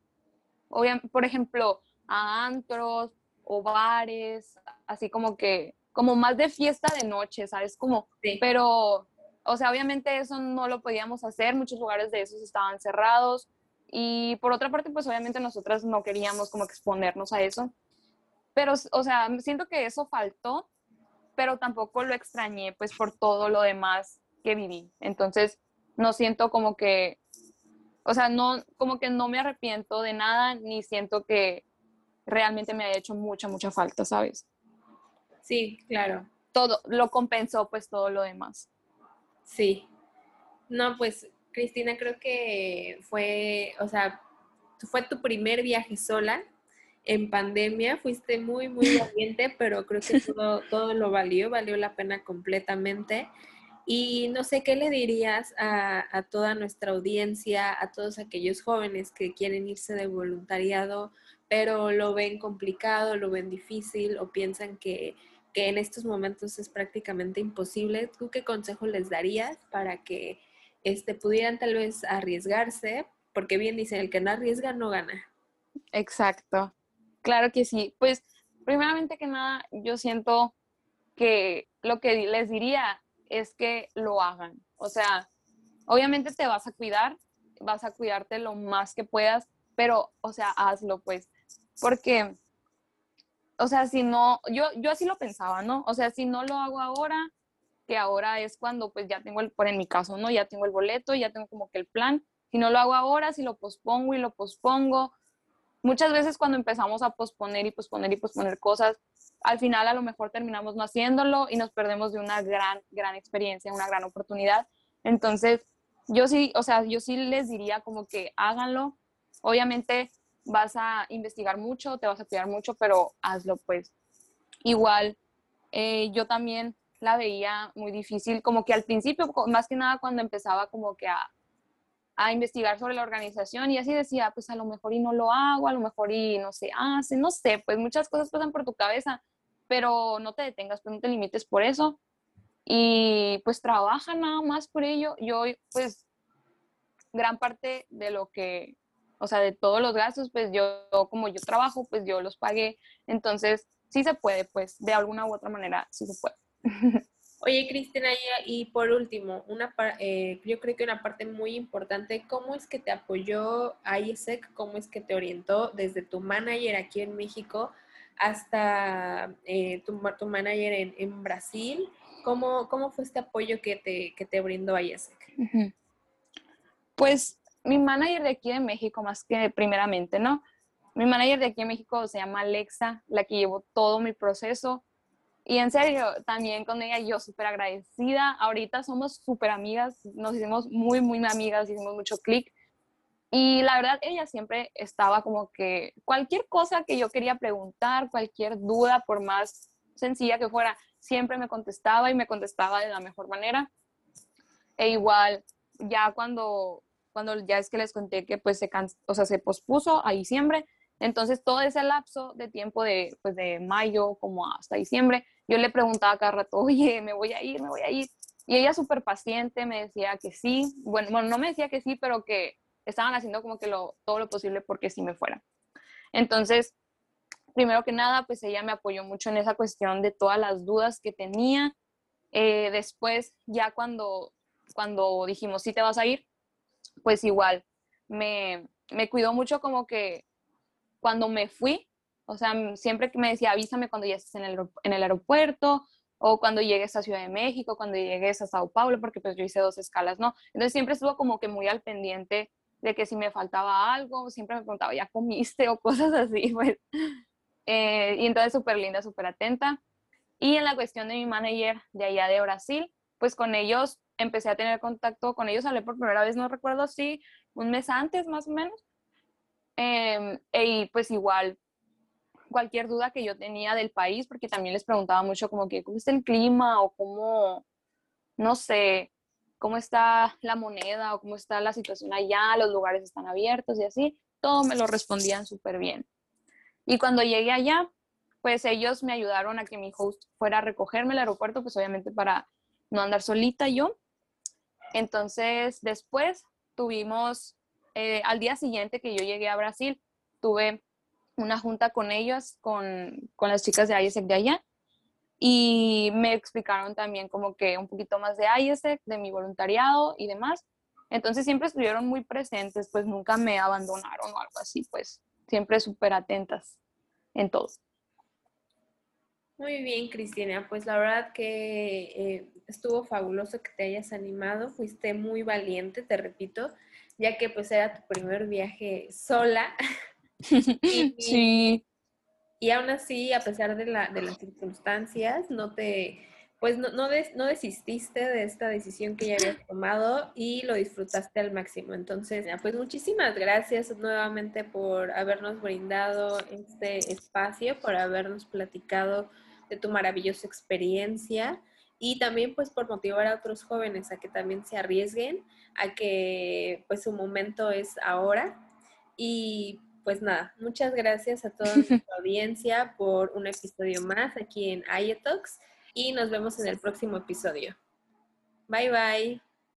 por 1.12 1.26
ejemplo, 1.26 1.82
a 2.08 2.46
antros 2.46 3.12
o 3.44 3.62
bares, 3.62 4.58
así 4.86 5.10
como 5.10 5.36
que, 5.36 5.74
como 5.92 6.16
más 6.16 6.38
de 6.38 6.48
fiesta 6.48 6.88
de 6.98 7.06
noche, 7.06 7.46
¿sabes? 7.46 7.76
Como, 7.76 8.08
pero, 8.40 9.06
o 9.42 9.56
sea, 9.58 9.70
obviamente 9.70 10.16
eso 10.16 10.40
no 10.40 10.68
lo 10.68 10.80
podíamos 10.80 11.22
hacer, 11.22 11.54
muchos 11.54 11.78
lugares 11.78 12.10
de 12.10 12.22
esos 12.22 12.40
estaban 12.40 12.80
cerrados 12.80 13.46
y 13.88 14.36
por 14.36 14.52
otra 14.52 14.70
parte, 14.70 14.88
pues 14.88 15.06
obviamente 15.06 15.38
nosotras 15.38 15.84
no 15.84 16.02
queríamos 16.02 16.48
como 16.48 16.64
exponernos 16.64 17.34
a 17.34 17.42
eso. 17.42 17.74
Pero, 18.54 18.74
o 18.92 19.02
sea, 19.02 19.28
siento 19.40 19.66
que 19.66 19.84
eso 19.84 20.06
faltó, 20.06 20.68
pero 21.34 21.58
tampoco 21.58 22.04
lo 22.04 22.14
extrañé, 22.14 22.72
pues 22.72 22.96
por 22.96 23.12
todo 23.12 23.48
lo 23.48 23.62
demás 23.62 24.20
que 24.42 24.54
viví. 24.54 24.90
Entonces, 25.00 25.58
no 25.96 26.12
siento 26.12 26.50
como 26.50 26.76
que, 26.76 27.18
o 28.04 28.14
sea, 28.14 28.28
no, 28.28 28.62
como 28.76 28.98
que 28.98 29.10
no 29.10 29.28
me 29.28 29.40
arrepiento 29.40 30.02
de 30.02 30.12
nada, 30.12 30.54
ni 30.54 30.82
siento 30.82 31.24
que 31.24 31.64
realmente 32.26 32.74
me 32.74 32.84
haya 32.84 32.98
hecho 32.98 33.14
mucha, 33.14 33.48
mucha 33.48 33.70
falta, 33.70 34.04
¿sabes? 34.04 34.46
Sí, 35.42 35.78
claro. 35.88 36.26
Todo, 36.52 36.80
lo 36.84 37.10
compensó 37.10 37.68
pues 37.68 37.88
todo 37.88 38.10
lo 38.10 38.22
demás. 38.22 38.70
Sí. 39.42 39.88
No, 40.68 40.96
pues 40.96 41.28
Cristina, 41.52 41.96
creo 41.98 42.18
que 42.18 43.00
fue, 43.02 43.74
o 43.80 43.88
sea, 43.88 44.20
fue 44.90 45.02
tu 45.02 45.20
primer 45.20 45.62
viaje 45.62 45.96
sola 45.96 46.42
en 47.04 47.30
pandemia, 47.30 47.98
fuiste 47.98 48.38
muy, 48.38 48.68
muy 48.68 48.98
valiente, 48.98 49.54
pero 49.58 49.86
creo 49.86 50.00
que 50.00 50.20
todo, 50.34 50.62
todo 50.70 50.94
lo 50.94 51.10
valió, 51.10 51.50
valió 51.50 51.76
la 51.76 51.96
pena 51.96 52.24
completamente. 52.24 53.28
Y 53.86 54.28
no 54.28 54.44
sé, 54.44 54.62
¿qué 54.62 54.76
le 54.76 54.88
dirías 54.88 55.54
a, 55.58 56.26
toda 56.30 56.54
nuestra 56.54 56.92
audiencia, 56.92 57.76
a 57.78 57.92
todos 57.92 58.18
aquellos 58.18 58.62
jóvenes 58.62 59.12
que 59.12 59.34
quieren 59.34 59.68
irse 59.68 59.94
de 59.94 60.06
voluntariado, 60.06 61.12
pero 61.48 61.92
lo 61.92 62.14
ven 62.14 62.38
complicado, 62.38 63.16
lo 63.16 63.30
ven 63.30 63.50
difícil 63.50 64.16
o 64.16 64.32
piensan 64.32 64.78
que, 64.78 65.16
que 65.52 65.68
en 65.68 65.76
estos 65.76 66.06
momentos 66.06 66.58
es 66.58 66.70
prácticamente 66.70 67.40
imposible? 67.40 68.10
¿Tú 68.18 68.30
qué 68.30 68.42
consejo 68.42 68.86
les 68.86 69.10
darías 69.10 69.58
para 69.70 70.02
que 70.02 70.40
este, 70.82 71.14
pudieran 71.14 71.58
tal 71.58 71.74
vez 71.74 72.04
arriesgarse? 72.04 73.04
Porque 73.34 73.58
bien 73.58 73.76
dicen, 73.76 74.00
el 74.00 74.08
que 74.08 74.20
no 74.20 74.30
arriesga 74.30 74.72
no 74.72 74.88
gana. 74.88 75.26
Exacto. 75.92 76.72
Claro 77.24 77.50
que 77.50 77.64
sí. 77.64 77.96
Pues, 77.98 78.22
primeramente 78.64 79.18
que 79.18 79.26
nada, 79.26 79.64
yo 79.72 79.96
siento 79.96 80.54
que 81.16 81.68
lo 81.82 81.98
que 81.98 82.26
les 82.26 82.50
diría 82.50 83.02
es 83.30 83.54
que 83.54 83.88
lo 83.94 84.22
hagan. 84.22 84.62
O 84.76 84.88
sea, 84.88 85.28
obviamente 85.86 86.32
te 86.32 86.46
vas 86.46 86.66
a 86.66 86.72
cuidar, 86.72 87.16
vas 87.60 87.82
a 87.82 87.92
cuidarte 87.92 88.38
lo 88.38 88.54
más 88.54 88.94
que 88.94 89.04
puedas, 89.04 89.48
pero, 89.74 90.12
o 90.20 90.32
sea, 90.32 90.50
hazlo 90.50 91.00
pues. 91.00 91.30
Porque 91.80 92.36
o 93.58 93.68
sea, 93.68 93.86
si 93.86 94.02
no, 94.02 94.40
yo, 94.50 94.64
yo 94.76 94.90
así 94.90 95.04
lo 95.04 95.16
pensaba, 95.16 95.62
¿no? 95.62 95.84
O 95.86 95.94
sea, 95.94 96.10
si 96.10 96.26
no 96.26 96.44
lo 96.44 96.56
hago 96.56 96.80
ahora, 96.80 97.30
que 97.86 97.96
ahora 97.96 98.40
es 98.40 98.56
cuando 98.56 98.92
pues 98.92 99.06
ya 99.08 99.22
tengo 99.22 99.40
el, 99.40 99.50
por 99.50 99.68
en 99.68 99.78
mi 99.78 99.86
caso, 99.86 100.16
¿no? 100.16 100.30
Ya 100.30 100.46
tengo 100.46 100.64
el 100.64 100.72
boleto, 100.72 101.14
ya 101.14 101.30
tengo 101.32 101.46
como 101.46 101.70
que 101.70 101.78
el 101.78 101.86
plan. 101.86 102.24
Si 102.50 102.58
no 102.58 102.70
lo 102.70 102.78
hago 102.78 102.94
ahora, 102.94 103.32
si 103.32 103.42
lo 103.42 103.56
pospongo 103.56 104.14
y 104.14 104.18
lo 104.18 104.30
pospongo, 104.34 105.12
muchas 105.84 106.12
veces 106.12 106.38
cuando 106.38 106.56
empezamos 106.56 107.02
a 107.02 107.10
posponer 107.10 107.66
y 107.66 107.70
posponer 107.70 108.12
y 108.12 108.16
posponer 108.16 108.58
cosas, 108.58 108.96
al 109.42 109.58
final 109.58 109.86
a 109.86 109.94
lo 109.94 110.02
mejor 110.02 110.30
terminamos 110.30 110.74
no 110.74 110.82
haciéndolo 110.82 111.46
y 111.50 111.56
nos 111.56 111.70
perdemos 111.70 112.12
de 112.12 112.18
una 112.18 112.42
gran, 112.42 112.80
gran 112.90 113.14
experiencia, 113.14 113.72
una 113.72 113.86
gran 113.86 114.02
oportunidad. 114.02 114.66
Entonces, 115.04 115.66
yo 116.08 116.26
sí, 116.26 116.52
o 116.56 116.62
sea, 116.62 116.82
yo 116.84 117.00
sí 117.00 117.16
les 117.16 117.50
diría 117.50 117.80
como 117.80 118.06
que 118.06 118.32
háganlo. 118.36 118.96
Obviamente 119.42 120.10
vas 120.46 120.72
a 120.76 121.04
investigar 121.10 121.58
mucho, 121.58 121.98
te 121.98 122.06
vas 122.06 122.20
a 122.20 122.24
cuidar 122.24 122.46
mucho, 122.48 122.74
pero 122.74 123.12
hazlo 123.20 123.58
pues. 123.58 123.92
Igual, 124.60 125.18
eh, 125.70 126.10
yo 126.12 126.26
también 126.26 126.74
la 127.00 127.18
veía 127.18 127.72
muy 127.74 127.92
difícil, 127.92 128.40
como 128.40 128.64
que 128.64 128.72
al 128.72 128.84
principio, 128.84 129.30
más 129.48 129.68
que 129.68 129.76
nada 129.76 129.98
cuando 129.98 130.22
empezaba 130.22 130.70
como 130.70 130.96
que 130.96 131.08
a, 131.08 131.18
a 132.16 132.32
investigar 132.32 132.78
sobre 132.78 132.94
la 132.94 133.02
organización 133.02 133.70
y 133.70 133.78
así 133.78 133.92
decía, 133.92 134.30
pues 134.34 134.50
a 134.50 134.56
lo 134.56 134.64
mejor 134.64 134.92
y 134.92 135.00
no 135.00 135.12
lo 135.12 135.32
hago, 135.32 135.68
a 135.68 135.72
lo 135.72 135.80
mejor 135.80 136.12
y 136.12 136.38
no 136.38 136.52
se 136.52 136.70
hace, 136.76 137.16
no 137.16 137.30
sé, 137.30 137.62
pues 137.64 137.78
muchas 137.78 138.08
cosas 138.08 138.30
pasan 138.30 138.52
por 138.52 138.64
tu 138.64 138.74
cabeza, 138.74 139.22
pero 139.66 140.18
no 140.20 140.34
te 140.34 140.42
detengas, 140.42 140.80
pues 140.80 140.94
no 140.94 141.00
te 141.00 141.08
limites 141.08 141.44
por 141.44 141.62
eso 141.62 142.00
y 142.64 143.40
pues 143.44 143.60
trabaja 143.60 144.14
nada 144.14 144.40
más 144.42 144.68
por 144.68 144.84
ello. 144.84 145.16
Yo 145.20 145.44
pues 145.72 146.06
gran 147.12 147.38
parte 147.38 147.86
de 147.90 148.10
lo 148.10 148.28
que, 148.30 148.76
o 149.18 149.26
sea, 149.26 149.40
de 149.40 149.52
todos 149.52 149.80
los 149.80 149.94
gastos, 149.94 150.30
pues 150.30 150.50
yo 150.52 150.86
como 151.10 151.28
yo 151.28 151.40
trabajo, 151.44 151.86
pues 151.88 152.04
yo 152.06 152.20
los 152.20 152.36
pagué, 152.36 152.78
entonces 153.06 153.68
sí 153.88 154.04
se 154.04 154.14
puede, 154.14 154.44
pues 154.44 154.76
de 154.78 154.92
alguna 154.92 155.26
u 155.26 155.34
otra 155.34 155.50
manera 155.50 155.86
sí 155.90 156.06
se 156.06 156.14
puede. 156.20 156.36
Oye, 157.46 157.68
Cristina, 157.68 158.08
y 158.46 158.66
por 158.66 158.90
último, 158.90 159.44
una 159.48 159.74
eh, 159.98 160.40
yo 160.46 160.58
creo 160.60 160.76
que 160.76 160.84
una 160.84 161.02
parte 161.02 161.26
muy 161.26 161.56
importante, 161.56 162.24
¿cómo 162.26 162.54
es 162.54 162.66
que 162.66 162.78
te 162.78 162.90
apoyó 162.90 163.74
ISEC? 163.84 164.50
¿Cómo 164.54 164.78
es 164.78 164.88
que 164.88 165.02
te 165.02 165.14
orientó 165.14 165.68
desde 165.74 166.00
tu 166.00 166.20
manager 166.20 166.76
aquí 166.76 167.02
en 167.02 167.14
México 167.14 167.70
hasta 168.16 169.34
eh, 169.44 169.82
tu, 169.84 170.00
tu, 170.18 170.26
manager 170.26 170.94
en, 170.96 171.22
Brasil? 171.22 171.86
¿Cómo, 172.22 172.66
¿Cómo, 172.70 172.90
fue 172.90 173.04
este 173.04 173.18
apoyo 173.18 173.60
que 173.60 173.76
te, 173.76 174.14
que 174.14 174.24
te 174.24 174.40
brindó 174.40 174.78
ISEC? 174.78 175.14
Pues 176.94 177.38
mi 177.62 177.78
manager 177.78 178.22
de 178.22 178.30
aquí 178.30 178.52
de 178.54 178.60
México, 178.60 179.02
más 179.02 179.22
que 179.22 179.50
primeramente, 179.50 180.18
¿no? 180.18 180.42
Mi 180.94 181.04
manager 181.04 181.40
de 181.40 181.46
aquí 181.46 181.60
en 181.60 181.68
México 181.68 182.08
se 182.08 182.16
llama 182.16 182.40
Alexa, 182.40 183.02
la 183.06 183.24
que 183.24 183.36
llevó 183.36 183.66
todo 183.74 184.00
mi 184.00 184.14
proceso 184.14 184.82
y 185.44 185.58
en 185.58 185.70
serio, 185.70 186.06
también 186.24 186.64
con 186.64 186.80
ella 186.80 186.98
yo 186.98 187.20
súper 187.20 187.46
agradecida. 187.46 188.32
Ahorita 188.32 188.82
somos 188.82 189.16
súper 189.16 189.50
amigas, 189.50 190.00
nos 190.14 190.34
hicimos 190.34 190.68
muy, 190.70 191.02
muy 191.02 191.22
amigas, 191.24 191.68
hicimos 191.68 191.94
mucho 191.94 192.16
clic. 192.16 192.50
Y 193.30 193.62
la 193.62 193.76
verdad, 193.76 193.98
ella 194.00 194.26
siempre 194.26 194.70
estaba 194.74 195.22
como 195.22 195.50
que 195.52 195.92
cualquier 196.04 196.46
cosa 196.48 196.84
que 196.84 196.96
yo 196.96 197.10
quería 197.10 197.34
preguntar, 197.34 198.10
cualquier 198.10 198.58
duda, 198.58 199.04
por 199.06 199.20
más 199.20 199.70
sencilla 199.96 200.38
que 200.38 200.48
fuera, 200.48 200.78
siempre 200.98 201.36
me 201.36 201.48
contestaba 201.48 202.10
y 202.10 202.14
me 202.14 202.26
contestaba 202.26 202.80
de 202.80 202.88
la 202.88 203.00
mejor 203.00 203.28
manera. 203.28 203.70
E 204.78 204.88
igual, 204.88 205.44
ya 205.78 206.12
cuando, 206.12 206.82
cuando 207.12 207.38
ya 207.44 207.58
es 207.58 207.68
que 207.68 207.78
les 207.78 207.92
conté 207.92 208.24
que 208.24 208.38
pues 208.38 208.58
se, 208.58 208.70
o 209.06 209.14
sea, 209.14 209.26
se 209.26 209.38
pospuso 209.38 210.06
a 210.06 210.12
diciembre, 210.12 210.66
entonces, 211.00 211.42
todo 211.42 211.60
ese 211.60 211.82
lapso 211.82 212.32
de 212.34 212.48
tiempo 212.48 212.82
de, 212.82 213.16
pues, 213.22 213.34
de 213.36 213.60
mayo 213.60 214.14
como 214.16 214.46
hasta 214.52 214.76
diciembre, 214.76 215.26
yo 215.46 215.58
le 215.58 215.70
preguntaba 215.70 216.18
cada 216.18 216.32
rato, 216.32 216.58
oye, 216.58 217.00
me 217.00 217.12
voy 217.12 217.32
a 217.32 217.42
ir, 217.42 217.60
me 217.60 217.68
voy 217.68 217.82
a 217.82 217.90
ir. 217.90 218.08
Y 218.46 218.56
ella 218.56 218.74
súper 218.74 219.02
paciente 219.02 219.66
me 219.66 219.82
decía 219.82 220.18
que 220.20 220.32
sí. 220.32 220.74
Bueno, 220.78 221.08
bueno, 221.10 221.28
no 221.28 221.38
me 221.38 221.48
decía 221.48 221.68
que 221.68 221.80
sí, 221.80 221.96
pero 221.96 222.24
que 222.24 222.58
estaban 222.84 223.14
haciendo 223.14 223.42
como 223.42 223.58
que 223.58 223.68
todo 223.68 224.18
lo 224.18 224.28
posible 224.28 224.60
porque 224.60 224.90
sí 224.90 225.02
me 225.02 225.14
fuera. 225.14 225.42
Entonces, 226.12 226.74
primero 227.54 227.82
que 227.84 227.92
nada, 227.92 228.26
pues 228.26 228.42
ella 228.42 228.62
me 228.62 228.72
apoyó 228.72 229.04
mucho 229.04 229.30
en 229.30 229.38
esa 229.38 229.54
cuestión 229.54 230.02
de 230.02 230.10
todas 230.10 230.38
las 230.38 230.64
dudas 230.66 231.00
que 231.00 231.12
tenía. 231.12 231.74
Eh, 232.32 232.70
después, 232.72 233.34
ya 233.46 233.70
cuando, 233.70 234.32
cuando 234.74 235.24
dijimos, 235.26 235.62
sí 235.62 235.72
te 235.72 235.82
vas 235.82 235.98
a 235.98 236.06
ir, 236.06 236.26
pues 237.02 237.24
igual 237.24 237.64
me, 238.08 238.68
me 238.90 239.08
cuidó 239.08 239.32
mucho 239.32 239.60
como 239.60 239.86
que 239.86 240.24
cuando 241.00 241.28
me 241.28 241.48
fui, 241.48 241.88
o 242.26 242.36
sea, 242.36 242.54
siempre 242.76 243.10
que 243.10 243.18
me 243.18 243.28
decía, 243.28 243.52
avísame 243.52 243.88
cuando 243.88 244.06
ya 244.06 244.16
estés 244.16 244.34
en 244.36 244.44
el, 244.44 244.58
en 244.82 244.92
el 244.92 245.02
aeropuerto 245.02 245.86
o 246.18 246.38
cuando 246.38 246.62
llegues 246.62 246.96
a 246.96 247.02
Ciudad 247.02 247.20
de 247.20 247.28
México, 247.28 247.76
cuando 247.76 247.96
llegues 247.96 248.40
a 248.40 248.46
Sao 248.46 248.70
Paulo, 248.70 249.00
porque 249.00 249.20
pues 249.20 249.36
yo 249.36 249.44
hice 249.44 249.60
dos 249.60 249.78
escalas, 249.78 250.18
¿no? 250.18 250.34
Entonces 250.54 250.72
siempre 250.72 250.94
estuvo 250.94 251.16
como 251.16 251.38
que 251.38 251.48
muy 251.48 251.68
al 251.68 251.82
pendiente 251.82 252.50
de 252.80 252.94
que 252.94 253.06
si 253.06 253.16
me 253.16 253.30
faltaba 253.30 253.94
algo, 253.94 254.30
siempre 254.30 254.56
me 254.56 254.62
preguntaba, 254.62 254.94
¿ya 254.94 255.06
comiste? 255.08 255.68
o 255.68 255.78
cosas 255.78 256.12
así, 256.14 256.52
pues. 256.54 256.78
Eh, 257.66 258.16
y 258.18 258.26
entonces 258.26 258.52
súper 258.52 258.76
linda, 258.76 259.02
súper 259.02 259.26
atenta. 259.26 259.82
Y 260.38 260.56
en 260.56 260.64
la 260.64 260.74
cuestión 260.74 261.08
de 261.08 261.14
mi 261.14 261.26
manager 261.26 261.80
de 261.92 262.04
allá 262.04 262.28
de 262.28 262.40
Brasil, 262.40 262.92
pues 263.18 263.34
con 263.34 263.54
ellos 263.54 264.00
empecé 264.18 264.50
a 264.50 264.56
tener 264.56 264.80
contacto, 264.80 265.34
con 265.34 265.48
ellos 265.48 265.64
hablé 265.64 265.82
por 265.82 265.98
primera 265.98 266.22
vez, 266.24 266.36
no 266.36 266.48
recuerdo 266.48 266.86
si 266.86 267.22
un 267.54 267.70
mes 267.70 267.88
antes 267.88 268.26
más 268.26 268.48
o 268.48 268.50
menos, 268.50 268.84
eh, 269.76 270.38
y 270.52 270.86
pues 270.86 271.10
igual 271.10 271.58
cualquier 272.54 272.86
duda 272.86 273.10
que 273.10 273.24
yo 273.24 273.36
tenía 273.36 273.74
del 273.74 273.90
país, 273.90 274.28
porque 274.28 274.48
también 274.48 274.74
les 274.74 274.84
preguntaba 274.84 275.24
mucho 275.24 275.50
como 275.50 275.68
que 275.68 275.82
cómo 275.82 275.96
está 275.96 276.12
el 276.12 276.22
clima 276.22 276.80
o 276.80 276.94
cómo, 276.94 277.66
no 278.36 278.54
sé, 278.54 279.10
cómo 279.58 279.76
está 279.76 280.38
la 280.40 280.54
moneda 280.54 281.14
o 281.14 281.20
cómo 281.20 281.34
está 281.34 281.60
la 281.60 281.72
situación 281.72 282.14
allá, 282.14 282.56
los 282.56 282.70
lugares 282.70 283.02
están 283.02 283.26
abiertos 283.26 283.80
y 283.80 283.84
así, 283.84 284.18
todo 284.40 284.62
me 284.62 284.76
lo 284.76 284.86
respondían 284.86 285.46
súper 285.46 285.78
bien. 285.78 286.06
Y 286.86 286.98
cuando 286.98 287.24
llegué 287.24 287.50
allá, 287.50 287.90
pues 288.40 288.64
ellos 288.66 289.02
me 289.02 289.12
ayudaron 289.12 289.58
a 289.58 289.64
que 289.64 289.76
mi 289.76 289.90
host 289.96 290.22
fuera 290.38 290.58
a 290.58 290.60
recogerme 290.60 291.14
al 291.14 291.18
aeropuerto, 291.18 291.60
pues 291.60 291.76
obviamente 291.76 292.12
para 292.12 292.48
no 292.88 293.00
andar 293.00 293.20
solita 293.20 293.68
yo. 293.68 293.96
Entonces, 294.92 295.80
después 295.82 296.44
tuvimos 296.76 297.56
eh, 297.96 298.22
al 298.24 298.38
día 298.38 298.54
siguiente 298.54 299.00
que 299.00 299.16
yo 299.16 299.24
llegué 299.24 299.48
a 299.48 299.56
Brasil, 299.56 300.00
tuve 300.40 300.84
una 301.36 301.58
junta 301.58 301.90
con 301.90 302.10
ellos, 302.10 302.56
con, 302.60 303.30
con 303.36 303.48
las 303.48 303.62
chicas 303.62 303.88
de 303.88 304.00
IESEC 304.00 304.26
de 304.26 304.34
allá, 304.34 304.64
y 305.38 306.10
me 306.14 306.32
explicaron 306.34 306.94
también 306.94 307.28
como 307.28 307.54
que 307.54 307.76
un 307.76 307.88
poquito 307.88 308.18
más 308.18 308.36
de 308.36 308.46
IESEC, 308.46 309.00
de 309.04 309.18
mi 309.18 309.30
voluntariado 309.30 310.14
y 310.16 310.26
demás. 310.26 310.64
Entonces 311.10 311.44
siempre 311.44 311.68
estuvieron 311.68 312.06
muy 312.06 312.24
presentes, 312.24 312.88
pues 312.90 313.04
nunca 313.06 313.36
me 313.36 313.58
abandonaron 313.58 314.32
o 314.32 314.38
algo 314.38 314.58
así, 314.60 314.86
pues 314.90 315.20
siempre 315.48 315.80
súper 315.80 316.12
atentas 316.12 316.78
en 317.34 317.50
todo. 317.50 317.68
Muy 319.56 319.82
bien, 319.82 320.08
Cristina. 320.08 320.66
Pues 320.68 320.86
la 320.86 320.98
verdad 320.98 321.32
que 321.32 322.02
eh, 322.16 322.48
estuvo 322.66 323.04
fabuloso 323.04 323.62
que 323.62 323.70
te 323.76 323.84
hayas 323.84 324.12
animado. 324.12 324.70
Fuiste 324.70 325.14
muy 325.14 325.42
valiente, 325.42 326.02
te 326.02 326.16
repito 326.16 326.74
ya 327.18 327.38
que 327.38 327.48
pues 327.48 327.70
era 327.70 327.94
tu 327.94 328.06
primer 328.08 328.46
viaje 328.46 329.08
sola. 329.12 329.74
y, 330.38 331.14
sí. 331.18 331.86
Y 332.60 332.70
aún 332.70 332.88
así, 332.90 333.32
a 333.32 333.40
pesar 333.40 333.76
de, 333.76 333.86
la, 333.86 334.08
de 334.08 334.22
las 334.22 334.38
circunstancias, 334.38 335.50
no 335.50 335.74
te, 335.74 336.26
pues 336.64 336.78
no, 336.78 336.88
no, 336.90 337.08
no, 337.36 337.44
desististe 337.44 338.20
de 338.20 338.44
esta 338.44 338.68
decisión 338.68 339.16
que 339.16 339.26
ya 339.26 339.36
habías 339.36 339.66
tomado 339.66 340.32
y 340.34 340.64
lo 340.64 340.72
disfrutaste 340.72 341.40
al 341.40 341.52
máximo. 341.52 341.92
Entonces, 341.92 342.46
pues 342.62 342.74
muchísimas 342.74 343.34
gracias 343.34 343.94
nuevamente 343.98 344.64
por 344.64 345.10
habernos 345.10 345.60
brindado 345.60 346.38
este 346.50 347.12
espacio, 347.12 347.78
por 347.80 347.96
habernos 347.96 348.46
platicado 348.46 349.30
de 349.68 349.76
tu 349.76 349.90
maravillosa 349.90 350.46
experiencia 350.46 351.60
y 351.98 352.18
también 352.18 352.54
pues 352.54 352.70
por 352.70 352.88
motivar 352.88 353.26
a 353.26 353.34
otros 353.34 353.62
jóvenes 353.62 354.10
a 354.10 354.16
que 354.16 354.30
también 354.30 354.64
se 354.64 354.78
arriesguen, 354.78 355.44
a 355.76 355.94
que 355.94 356.86
pues 356.88 357.02
su 357.02 357.12
momento 357.12 357.70
es 357.70 357.94
ahora. 358.02 358.58
Y 359.18 359.80
pues 360.04 360.22
nada, 360.22 360.54
muchas 360.60 360.94
gracias 360.94 361.44
a 361.44 361.50
toda 361.50 361.74
nuestra 361.74 362.02
audiencia 362.18 362.94
por 362.96 363.32
un 363.34 363.46
episodio 363.46 364.02
más 364.02 364.36
aquí 364.36 364.70
en 364.70 364.84
IETOX 364.86 365.58
y 365.94 366.12
nos 366.12 366.30
vemos 366.30 366.60
en 366.60 366.68
el 366.68 366.78
próximo 366.78 367.16
episodio. 367.16 367.74
Bye 368.68 368.90
bye. 368.90 369.43